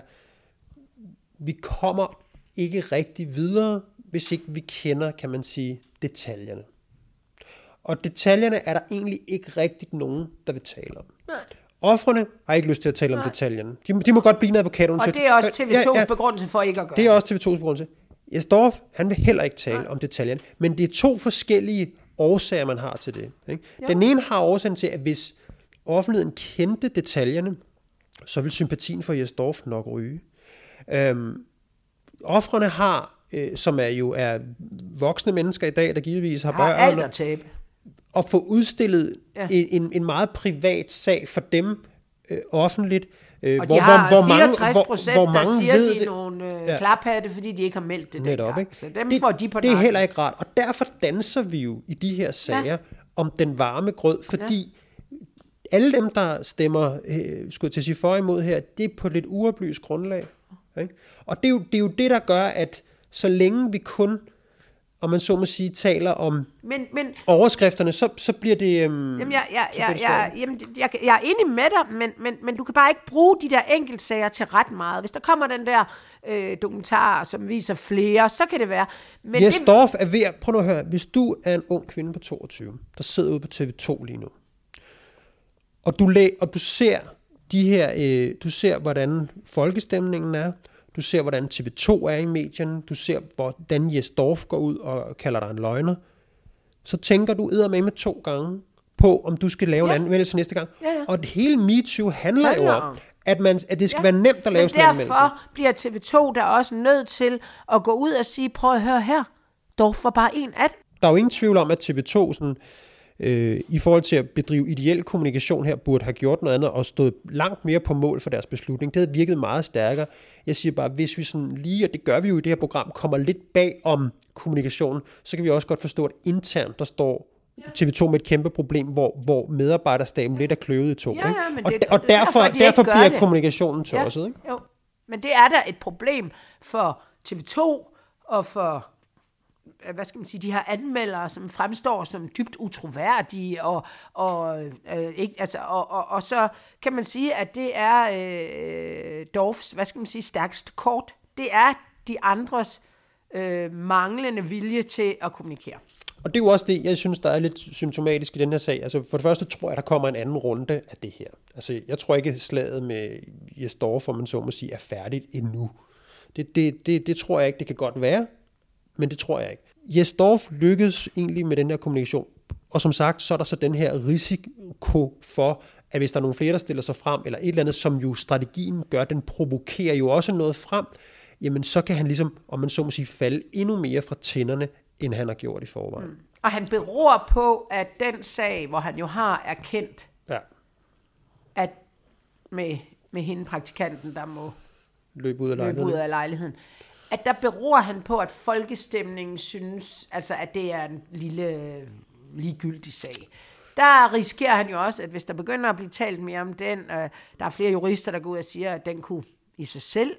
[1.39, 2.19] vi kommer
[2.55, 6.63] ikke rigtig videre, hvis ikke vi kender, kan man sige, detaljerne.
[7.83, 11.05] Og detaljerne er der egentlig ikke rigtigt nogen, der vil tale om.
[11.27, 11.37] Nej.
[11.83, 13.75] Offrene har ikke lyst til at tale om detaljerne.
[13.87, 14.89] De, de må godt blive en advokat.
[14.89, 17.87] Og det er også TV2's begrundelse for ikke at gøre Det er også TV2's begrundelse.
[18.33, 19.87] Jesdorf, han vil heller ikke tale Nej.
[19.89, 23.31] om detaljerne, men det er to forskellige årsager, man har til det.
[23.47, 23.63] Ikke?
[23.87, 25.35] Den ene har årsagen til, at hvis
[25.85, 27.55] offentligheden kendte detaljerne,
[28.25, 30.21] så vil sympatien for Jesdorf nok ryge.
[30.91, 31.43] Øhm,
[32.23, 34.39] offrene har, øh, som er jo er
[34.99, 37.43] voksne mennesker i dag, der givetvis har, har alt børn, at tabe.
[38.17, 39.47] At få udstillet Ja.
[39.51, 41.77] en, en, meget privat sag for dem
[42.29, 43.05] øh, offentligt,
[43.43, 46.05] øh, Og de har 64 procent, hvor der mange siger, ved de det.
[46.05, 46.77] nogle øh, Ja.
[46.77, 48.59] klaphatte, fordi de ikke har meldt det Netop, dengang.
[48.67, 48.77] ikke?
[48.77, 51.57] Så dem det, får de på Det er heller ikke rart, og derfor danser vi
[51.59, 52.77] jo i de her sager ja.
[53.15, 54.73] om den varme grød, fordi
[55.11, 55.17] ja.
[55.77, 58.89] alle dem, der stemmer, øh, skulle jeg til at sige for imod her, det er
[58.97, 60.25] på lidt uoplyst grundlag.
[60.81, 60.93] Ikke?
[61.25, 64.19] Og det er, jo, det er jo det, der gør, at så længe vi kun,
[65.03, 68.83] om man så må sige, taler om Men, men overskrifterne, så, så bliver det...
[68.83, 69.69] Øhm, Jamen, jeg, jeg,
[70.35, 73.37] jamen, jeg, jeg er enig med dig, men, men, men du kan bare ikke bruge
[73.41, 75.01] de der enkeltsager til ret meget.
[75.01, 75.83] Hvis der kommer den der
[76.27, 78.85] øh, dokumentar, som viser flere, så kan det være.
[79.23, 81.63] Men Jes det, Dorf er ved at, prøv nu at høre, hvis du er en
[81.69, 84.27] ung kvinde på 22, der sidder ude på TV2 lige nu,
[85.85, 86.99] og du, læ- og du ser
[87.51, 90.51] de her, øh, du ser, hvordan folkestemningen er,
[90.95, 95.17] du ser, hvordan TV2 er i medierne, du ser, hvordan Jes Dorf går ud og
[95.17, 95.95] kalder dig en løgner,
[96.83, 98.61] så tænker du med med to gange
[98.97, 99.95] på, om du skal lave ja.
[99.95, 100.69] en anmeldelse næste gang.
[100.81, 101.05] Ja, ja.
[101.07, 104.11] Og det hele MeToo handler jo om, at, man, at det skal ja.
[104.11, 105.19] være nemt at lave Men sådan en anmeldelse.
[105.19, 107.39] derfor bliver TV2 der også nødt til
[107.71, 109.23] at gå ud og sige, prøv at høre her,
[109.77, 110.79] Dorf var bare en af dem.
[111.01, 112.55] Der er jo ingen tvivl om, at TV2 sådan, øh,
[113.69, 117.13] i forhold til at bedrive ideel kommunikation her, burde have gjort noget andet og stået
[117.29, 118.93] langt mere på mål for deres beslutning.
[118.93, 120.05] Det havde virket meget stærkere.
[120.47, 122.55] Jeg siger bare, hvis vi sådan lige, og det gør vi jo i det her
[122.55, 126.85] program, kommer lidt bag om kommunikationen, så kan vi også godt forstå, at internt der
[126.85, 127.27] står
[127.67, 131.13] TV2 med et kæmpe problem, hvor, hvor medarbejderstaben lidt er kløvet i to.
[131.13, 131.39] Ja, ikke?
[131.41, 133.19] ja, men og, det- og er derfor, derfor, de derfor ikke bliver det.
[133.19, 134.25] kommunikationen tosset.
[134.27, 134.39] Ikke?
[134.49, 134.59] Jo,
[135.07, 137.59] men det er da et problem for TV2
[138.27, 138.81] og for øh,
[139.87, 144.65] Øh, hvad skal man sige, de her anmeldere, som fremstår som dybt utroværdige, og, og,
[144.65, 146.47] øh, ikke, altså, og, og, og så
[146.81, 148.09] kan man sige, at det er
[149.19, 151.15] øh, Dorfs, hvad skal man sige, stærkeste kort.
[151.37, 151.73] Det er
[152.07, 152.81] de andres
[153.33, 155.77] øh, manglende vilje til at kommunikere.
[156.23, 158.57] Og det er jo også det, jeg synes, der er lidt symptomatisk i den her
[158.57, 158.83] sag.
[158.83, 161.27] Altså for det første tror jeg, der kommer en anden runde af det her.
[161.55, 163.19] Altså jeg tror ikke, at slaget med
[163.57, 165.71] Jes Dorf, om man så må sige, er færdigt endnu.
[166.35, 168.27] Det, det, det, det tror jeg ikke, det kan godt være,
[168.95, 169.63] men det tror jeg ikke.
[169.85, 172.27] Jes Dorf lykkedes egentlig med den her kommunikation.
[172.69, 176.21] Og som sagt, så er der så den her risiko for, at hvis der er
[176.21, 179.21] nogle flere, der stiller sig frem, eller et eller andet, som jo strategien gør, den
[179.21, 180.85] provokerer jo også noget frem,
[181.41, 184.67] jamen så kan han ligesom, om man så må sige, falde endnu mere fra tænderne,
[184.99, 186.09] end han har gjort i forvejen.
[186.09, 186.17] Mm.
[186.41, 190.37] Og han beror på, at den sag, hvor han jo har erkendt, Ja,
[191.55, 191.69] at
[192.49, 192.77] med,
[193.11, 194.51] med hende praktikanten, der må
[195.15, 196.55] løb ud af løbe ud af lejligheden.
[197.13, 201.81] At der beror han på, at folkestemningen synes, altså at det er en lille
[202.33, 203.29] ligegyldig sag.
[203.77, 206.79] Der risikerer han jo også, at hvis der begynder at blive talt mere om den,
[206.79, 207.09] øh,
[207.39, 209.23] der er flere jurister, der går ud og siger, at den kunne
[209.57, 210.15] i sig selv,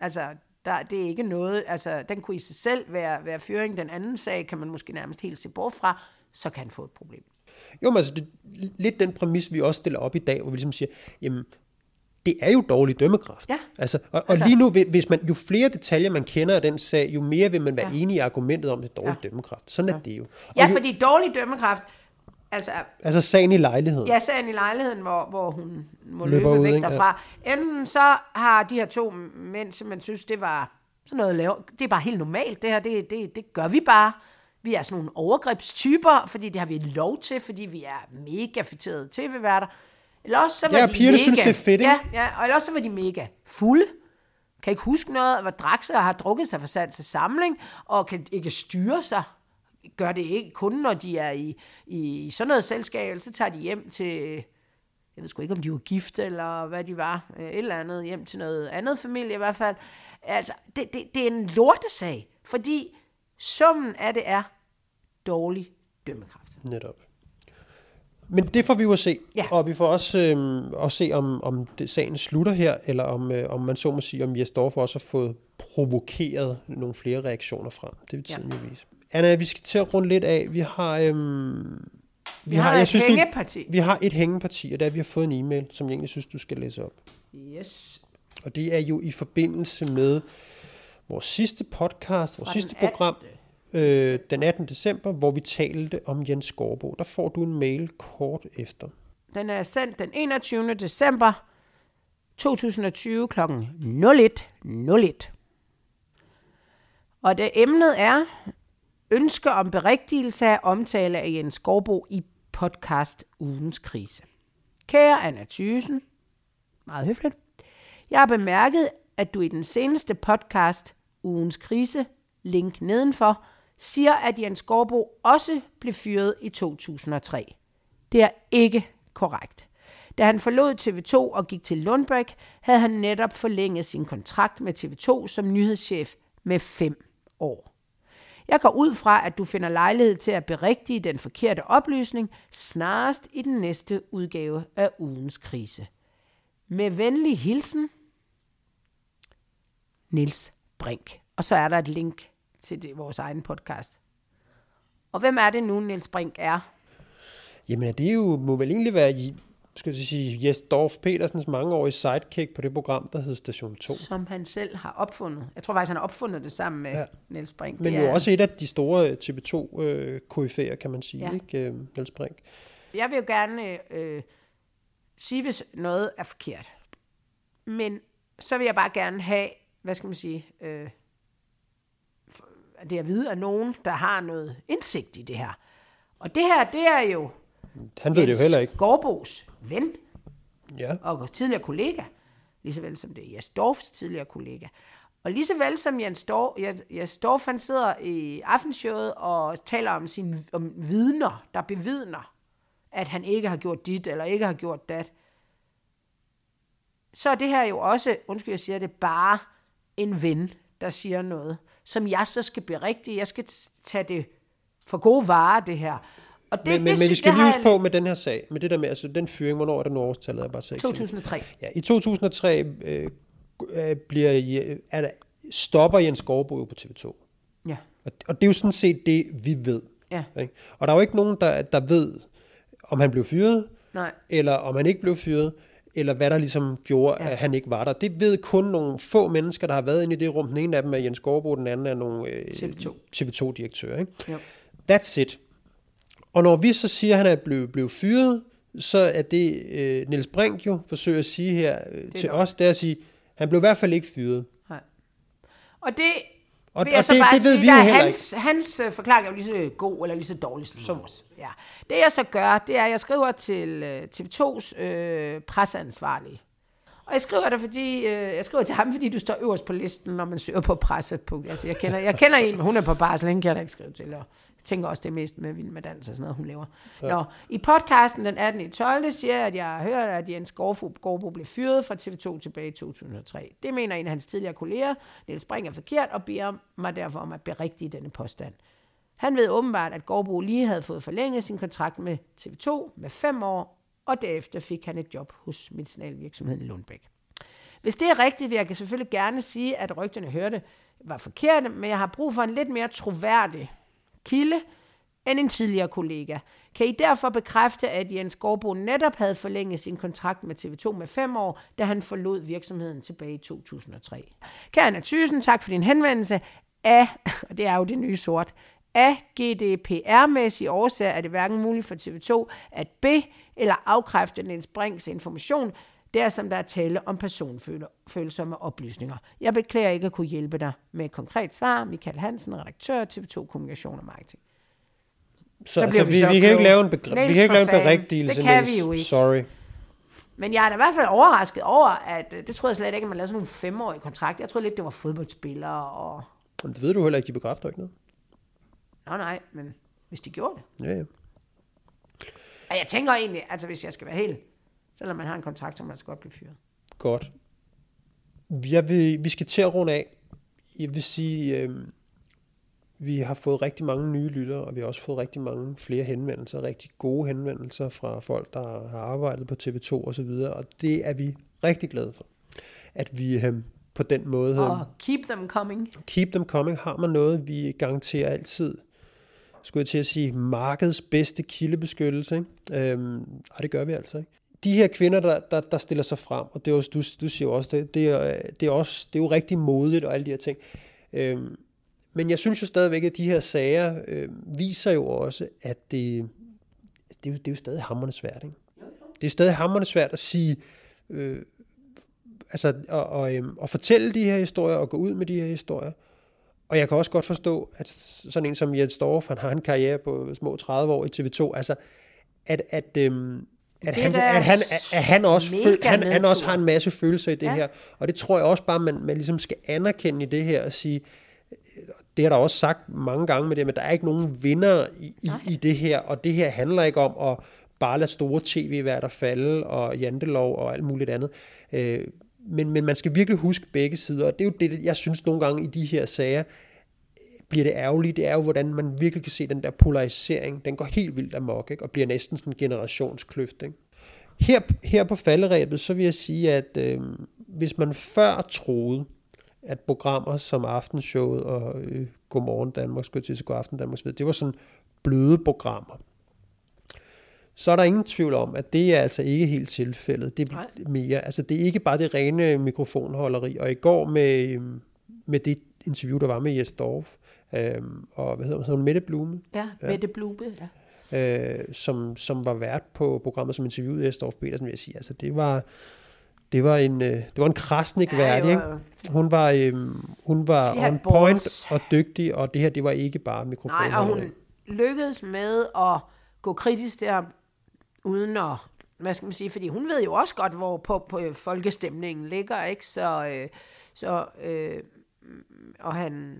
[0.00, 0.28] altså
[0.64, 3.76] der, det er ikke noget, altså den kunne i sig selv være, være fyring.
[3.76, 6.02] Den anden sag kan man måske nærmest helt se bort fra,
[6.32, 7.24] så kan han få et problem.
[7.82, 8.28] Jo, men altså, det,
[8.78, 10.88] lidt den præmis, vi også stiller op i dag, hvor vi ligesom siger,
[11.22, 11.44] jamen,
[12.26, 13.48] det er jo dårlig dømmekraft.
[13.50, 13.58] Ja.
[13.78, 16.78] Altså, og, og Altså- lige nu, hvis- man, jo flere detaljer man kender af den
[16.78, 17.96] sag, jo mere vil man være ja.
[17.98, 19.28] enig i argumentet om, at det dårlig ja.
[19.28, 19.70] dømmekraft.
[19.70, 20.22] Sådan er det jo.
[20.48, 21.82] Og Ja, jo, fordi dårlig dømmekraft,
[22.52, 22.70] altså
[23.02, 24.08] Altså sagen i lejligheden.
[24.08, 26.86] Ja, sagen i lejligheden, hvor, hvor hun må Løber løbe ud, væk ikke?
[26.88, 27.20] derfra.
[27.46, 30.72] Enten så har de her to mænd simpelthen synes, det var
[31.06, 31.54] sådan noget lave.
[31.78, 32.80] Det er bare helt normalt, det her.
[32.80, 34.12] Det, det, det gør vi bare.
[34.64, 38.60] Vi er sådan nogle overgrebstyper, fordi det har vi lov til, fordi vi er mega
[38.62, 39.66] fætterede tv-værter.
[40.24, 41.84] Eller også så var Ja, de pigerne mega, synes, det er fedt, ikke?
[41.84, 43.86] Ja, ja, og ellers så var de mega fulde.
[44.62, 47.58] Kan ikke huske noget, var drak sig og har drukket sig for sand til samling,
[47.84, 49.22] og kan ikke styre sig.
[49.96, 51.56] Gør det ikke kun, når de er i,
[51.86, 54.44] i sådan noget selskab, så tager de hjem til,
[55.16, 57.76] jeg ved sgu ikke, om de var gift, eller hvad de var, øh, et eller
[57.76, 59.76] andet, hjem til noget andet familie i hvert fald.
[60.22, 62.98] Altså, det, det, det er en lortesag, fordi
[63.38, 64.42] summen af det er
[65.26, 65.70] dårlig
[66.06, 66.64] dømmekraft.
[66.64, 66.96] Netop.
[68.32, 69.18] Men det får vi jo at se.
[69.36, 69.46] Ja.
[69.50, 73.32] Og vi får også øh, at se, om, om det, sagen slutter her, eller om,
[73.32, 77.20] øh, om man så må sige, om Jes Dorf også har fået provokeret nogle flere
[77.20, 77.92] reaktioner frem.
[78.10, 78.86] Det vil tiden jo vise.
[79.12, 80.46] Anna, vi skal til at runde lidt af.
[80.50, 80.98] Vi har...
[80.98, 81.88] Øhm,
[82.44, 83.58] Vi har et hængeparti.
[83.58, 86.08] Vi, vi har et hængeparti, og der vi har fået en e-mail, som jeg egentlig
[86.08, 86.92] synes, du skal læse op.
[87.34, 88.02] Yes.
[88.44, 90.20] Og det er jo i forbindelse med
[91.08, 93.14] vores sidste podcast, vores sidste program,
[93.72, 94.66] øh, den 18.
[94.66, 96.94] december, hvor vi talte om Jens Skorbo.
[96.98, 98.88] Der får du en mail kort efter.
[99.34, 100.74] Den er sendt den 21.
[100.74, 101.44] december
[102.36, 103.40] 2020 kl.
[103.40, 105.30] 01.01.
[107.22, 108.24] Og det emnet er
[109.10, 114.22] ønske om berigtigelse af omtale af Jens Skorbo i podcast Ugens Krise.
[114.86, 116.02] Kære Anna Thysen,
[116.84, 117.36] meget høfligt.
[118.10, 122.06] Jeg har bemærket, at du i den seneste podcast Ugens Krise,
[122.42, 123.44] link nedenfor,
[123.82, 127.54] siger, at Jens Skorbo også blev fyret i 2003.
[128.12, 129.68] Det er ikke korrekt.
[130.18, 134.74] Da han forlod TV2 og gik til Lundbæk, havde han netop forlænget sin kontrakt med
[134.78, 136.14] TV2 som nyhedschef
[136.44, 137.04] med fem
[137.40, 137.74] år.
[138.48, 143.28] Jeg går ud fra, at du finder lejlighed til at berigtige den forkerte oplysning snarest
[143.32, 145.86] i den næste udgave af ugens krise.
[146.68, 147.90] Med venlig hilsen,
[150.10, 151.20] Nils Brink.
[151.36, 152.31] Og så er der et link
[152.62, 154.00] til det, vores egen podcast.
[155.12, 156.72] Og hvem er det nu, Nils Brink er?
[157.68, 159.34] Jamen, det er jo, må vel egentlig være i-
[159.76, 163.94] skal jeg sige, Jes Dorf Petersens mangeårige sidekick på det program, der hed Station 2.
[163.94, 165.48] Som han selv har opfundet.
[165.54, 167.04] Jeg tror faktisk, han har opfundet det sammen med Ja.
[167.28, 167.80] Niels Brink.
[167.80, 171.24] Men det jo er, også et af de store TV2 øh, koryfæer, kan man sige,
[171.26, 171.32] Ja.
[171.34, 172.36] ikke, øh, Niels Brink?
[172.94, 174.22] Jeg vil jo gerne øh,
[175.18, 176.68] sige, hvis noget er forkert.
[177.64, 178.00] Men
[178.38, 179.48] så vil jeg bare gerne have,
[179.82, 180.88] hvad skal man sige, øh,
[182.90, 185.58] det at vide af nogen, der har noget indsigt i det her.
[186.18, 187.30] Og det her, det er jo
[188.00, 188.76] Han ved det jo heller ikke.
[188.76, 189.92] Gårdbos ven
[190.78, 190.96] Ja.
[191.02, 192.02] og tidligere kollega,
[192.62, 194.66] lige så vel som det er Jes Dorfs tidligere kollega.
[195.24, 196.54] Og lige så vel som Jens Dorf,
[196.90, 202.34] Jens- Dorf han sidder i aftenshowet og taler om sine om vidner, der bevidner,
[202.92, 205.12] at han ikke har gjort dit eller ikke har gjort dat,
[207.14, 209.38] så er det her jo også, undskyld jeg siger det, bare
[209.96, 213.16] en ven, der siger noget, som jeg så skal berigtige.
[213.16, 213.44] Jeg skal
[213.84, 214.24] tage det
[214.86, 216.08] for gode varer, det her.
[216.50, 218.14] Og det, Men, men, det, men vi sy- skal lige huske på med den her
[218.14, 220.42] sag, med det der med, altså den fyring, hvornår er det nu årstallet?
[220.42, 221.42] Jeg bare sagde 2003.
[221.62, 223.10] Ja, i 2003 øh,
[223.74, 224.30] øh, bliver,
[224.90, 225.10] er der,
[225.50, 227.14] stopper Jens jo på TV2.
[227.68, 227.76] Ja.
[228.04, 229.82] Og, og det er jo sådan set det, vi ved.
[230.10, 230.24] Ja.
[230.40, 230.54] Ikke?
[230.78, 232.14] Og der er jo ikke nogen, der, der ved,
[232.84, 234.12] om han blev fyret, Nej.
[234.30, 235.52] eller om han ikke blev fyret,
[235.94, 237.24] eller hvad der ligesom gjorde, ja.
[237.26, 237.32] Ja.
[237.32, 237.92] at han ikke var der.
[237.92, 240.48] Det ved kun nogle få mennesker, der har været inde i det rum.
[240.48, 242.90] Den ene af dem er Jens Skovbo, den anden er nogle øh, TV2.
[243.16, 243.98] TV2-direktører.
[244.00, 244.12] Ikke?
[244.28, 244.36] Jo.
[244.92, 245.38] That's it.
[246.32, 248.42] Og når vi så siger, at han er blevet, blevet fyret,
[248.78, 252.40] så er det, øh, Niels Brink jo forsøger at sige her øh, til nok.
[252.40, 252.96] os, det er at sige,
[253.34, 254.44] han blev i hvert fald ikke fyret.
[254.68, 254.80] Nej.
[255.80, 256.12] Og det
[256.74, 258.00] Og- vil jeg og så det- bare det ved sige, vi jo der er heller
[258.02, 261.24] hans, hans øh, forklaring er jo lige så god eller lige så dårlig som vores.
[261.38, 261.48] Ja.
[261.90, 266.40] Det jeg så gør, det er, at jeg skriver til øh, TV2's øh, presseansvarlige.
[267.06, 269.72] Og jeg skriver det, fordi, øh, jeg skriver til ham, fordi du står øverst på
[269.72, 271.18] listen, når man søger på presse.
[271.48, 273.60] Altså, jeg, kender, jeg kender en, men hun er på barsel, hende kan jeg da
[273.60, 274.14] ikke skrive til.
[274.14, 274.22] Og
[274.64, 276.64] tænker også, det mest med Vild med Dans og sådan noget, hun laver.
[277.02, 277.08] Ja.
[277.08, 278.70] Nå, I podcasten den 18.
[278.70, 279.12] 12.
[279.12, 282.68] siger jeg, at jeg har hørt, at Jens Gårdbo, Gårdbo blev fyret fra TV2 tilbage
[282.68, 283.54] i 2003.
[283.62, 284.94] Det mener en af hans tidligere kolleger,
[285.26, 288.54] Niels Brink, er forkert, og beder mig derfor om at berigtige denne påstand.
[289.16, 293.42] Han ved åbenbart, at Gårdbo lige havde fået forlænget sin kontrakt med TV2 med fem
[293.42, 297.08] år, og derefter fik han et job hos medicinalvirksomheden Lundbæk.
[297.82, 300.62] Hvis det er rigtigt, vil jeg selvfølgelig gerne sige, at rygterne hørte
[301.00, 303.72] var forkerte, men jeg har brug for en lidt mere troværdig
[304.24, 304.60] kilde
[305.26, 306.38] end en tidligere kollega.
[306.74, 311.06] Kan I derfor bekræfte, at Jens Gårdbo netop havde forlænget sin kontrakt med TV2 med
[311.06, 314.32] fem år, da han forlod virksomheden tilbage i 2003?
[314.72, 316.40] Kære Anna Thysen, tak for din henvendelse.
[316.84, 317.06] Af,
[317.48, 318.54] og det er jo det nye sort,
[318.94, 323.22] af GDPR-mæssige årsager er det hverken muligt for TV2 at be-
[323.56, 325.72] eller afkræfte Niels Brinks information,
[326.14, 329.16] der som der er tale om personfølsomme oplysninger.
[329.40, 331.84] Jeg beklager ikke at kunne hjælpe dig med et konkret svar.
[331.84, 334.42] Michael Hansen, redaktør TV2 Kommunikation og Marketing.
[335.66, 337.62] Så, Så altså, vi så vi, kan ikke lave en, begr- vi kan ikke lave
[337.62, 338.74] en berigtigelse, Det kan Niels.
[338.76, 339.04] vi jo ikke.
[339.04, 339.42] Sorry.
[340.36, 342.86] Men jeg er da i hvert fald overrasket over, at øh, det troede jeg slet
[342.94, 344.44] ikke, at man lavede sådan nogle femårige kontrakter.
[344.44, 346.22] Jeg troede lidt, det var fodboldspillere og...
[346.64, 347.92] Men det ved du heller ikke, de bekræfter ikke noget.
[349.06, 349.74] Nå nej, men
[350.08, 350.86] hvis de gjorde det.
[350.86, 351.04] Ja, ja.
[352.70, 354.38] Ja, jeg tænker egentlig, altså hvis jeg skal være helt...
[355.02, 356.52] Selvom man har en kontrakt, så man skal godt blive fyret.
[356.98, 357.32] Godt.
[358.50, 360.16] Jeg vil, vi skal til at runde af.
[360.78, 361.70] Jeg vil sige, øh,
[362.98, 366.04] vi har fået rigtig mange nye lyttere, og vi har også fået rigtig mange flere
[366.04, 370.64] henvendelser, rigtig gode henvendelser fra folk, der har arbejdet på TV2 og så videre, og
[370.80, 372.26] det er vi rigtig glade for.
[372.94, 373.54] At vi øh,
[373.94, 374.54] på den måde...
[374.54, 375.88] Øh, Og keep them coming.
[376.06, 378.78] Keep them coming har man noget, vi garanterer altid,
[379.62, 382.36] skulle jeg til at sige, markedets bedste kildebeskyttelse.
[382.36, 382.90] Ikke?
[382.90, 384.41] Øhm, ej, det gør vi altså ikke.
[384.64, 387.28] De her kvinder, der, der, der stiller sig frem, og det er også, du, du
[387.28, 390.14] siger jo også, det, det, er, det, er også, det er jo rigtig modigt og
[390.14, 390.58] alle de her ting.
[391.12, 391.56] Øhm,
[392.14, 396.28] men jeg synes jo stadigvæk, at de her sager øh, viser jo også, at det,
[397.24, 398.44] det, er jo, det er jo stadig hammerne svært.
[398.44, 398.56] Ikke?
[399.20, 400.56] Det er stadig hammerne svært at sige,
[401.10, 401.42] øh,
[402.50, 405.46] altså at, og, øhm, at fortælle de her historier og gå ud med de her
[405.46, 405.92] historier.
[406.68, 409.60] Og jeg kan også godt forstå, at sådan en som Jens Dorf, han har en
[409.60, 411.74] karriere på små 30 år i TV2, altså
[412.46, 413.46] at, at, øhm,
[413.86, 414.62] at, han, at, han,
[414.92, 417.54] at han, også føl, han, han også har en masse følelser i det ja.
[417.54, 417.68] her.
[417.98, 420.72] Og det tror jeg også bare, man, man ligesom skal anerkende i det her og
[420.72, 421.00] sige,
[422.16, 424.86] det har der også sagt mange gange med det, men der er ikke nogen vinder
[424.98, 427.44] i, i, i det her, og det her handler ikke om at
[427.78, 431.30] bare lade store tv-værter falde, og jantelov og alt muligt andet.
[431.72, 432.04] Øh,
[432.48, 435.26] men, men man skal virkelig huske begge sider, og det er jo det, jeg synes
[435.26, 436.42] nogle gange i de her sager,
[437.52, 440.76] bliver det ærgerligt, det er jo, hvordan man virkelig kan se den der polarisering, den
[440.76, 441.82] går helt vildt amok, ikke?
[441.82, 443.62] og bliver næsten sådan en generationskløft.
[443.62, 443.74] Ikke?
[444.40, 447.00] Her, her på falderæbet, så vil jeg sige, at øh,
[447.36, 449.04] hvis man før troede,
[449.62, 454.26] at programmer som Aftenshowet og øh, Godmorgen Danmark, skulle til at God Aften Danmark, det
[454.26, 454.54] var sådan
[455.02, 456.00] bløde programmer.
[457.54, 460.36] Så er der ingen tvivl om, at det er altså ikke helt tilfældet.
[460.36, 460.66] Det er Nej.
[460.88, 463.56] mere, altså det er ikke bare det rene mikrofonholderi.
[463.56, 464.80] Og i går med, øhm,
[465.26, 467.16] med det interview, der var med Jes Dorf,
[467.52, 469.86] øhm, og hvad hedder hun, Mette Blume, Ja, Ja.
[469.86, 470.44] Mette Blube.
[471.12, 471.58] Ja.
[471.58, 474.96] øh, som, som var vært på programmet, som interviewede Jes Dorf Petersen, vil jeg sige,
[474.96, 475.62] altså det var,
[476.52, 478.62] det var en, øh, det var en krasnik værdig, ikke?
[479.10, 481.70] Hun var, øhm, hun var on point balls.
[481.70, 483.80] og dygtig, og det her, det var ikke bare mikrofon.
[483.80, 484.32] Nej, og hun
[484.66, 485.98] lykkedes med at
[486.42, 487.22] gå kritisk der,
[488.04, 488.56] uden at,
[488.98, 492.64] hvad skal man sige, fordi hun ved jo også godt, hvor på, på folkestemningen ligger,
[492.64, 492.86] ikke?
[492.86, 493.48] Så, øh,
[493.94, 494.80] så øh,
[495.80, 496.36] og han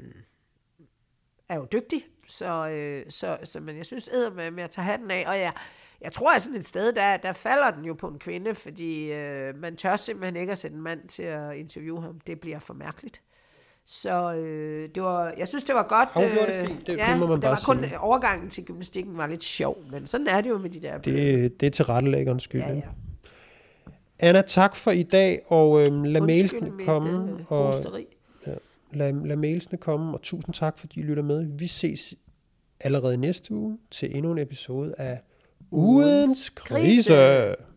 [1.53, 5.11] er jo dygtig, så, øh, så, så men jeg synes, æder med, at tage hatten
[5.11, 5.53] af, og jeg,
[6.01, 9.13] jeg tror, at sådan et sted, der, der falder den jo på en kvinde, fordi
[9.13, 12.21] øh, man tør simpelthen ikke at sætte en mand til at interviewe ham.
[12.27, 13.21] Det bliver for mærkeligt.
[13.87, 16.09] Så øh, det var, jeg synes, det var godt.
[16.15, 16.31] Hun det
[16.61, 18.01] øh, fint, det- ja, det må man det bare var kun sige.
[18.01, 20.99] overgangen til gymnastikken var lidt sjov, men sådan er det jo med de der.
[20.99, 22.61] Det, det er til rettelæggerens skyld.
[22.61, 22.81] ja, ja.
[24.21, 26.21] Anna, tak for i dag, og øhm, lad Undskyld
[26.61, 27.31] mailsene komme.
[27.33, 28.07] øh, og, hosteri.
[28.93, 31.47] Lad, lad mailsene komme, og tusind tak, fordi I lytter med.
[31.59, 32.15] Vi ses
[32.81, 35.21] allerede næste uge til endnu en episode af
[35.71, 37.13] Ugens Krise.
[37.13, 37.72] Krise.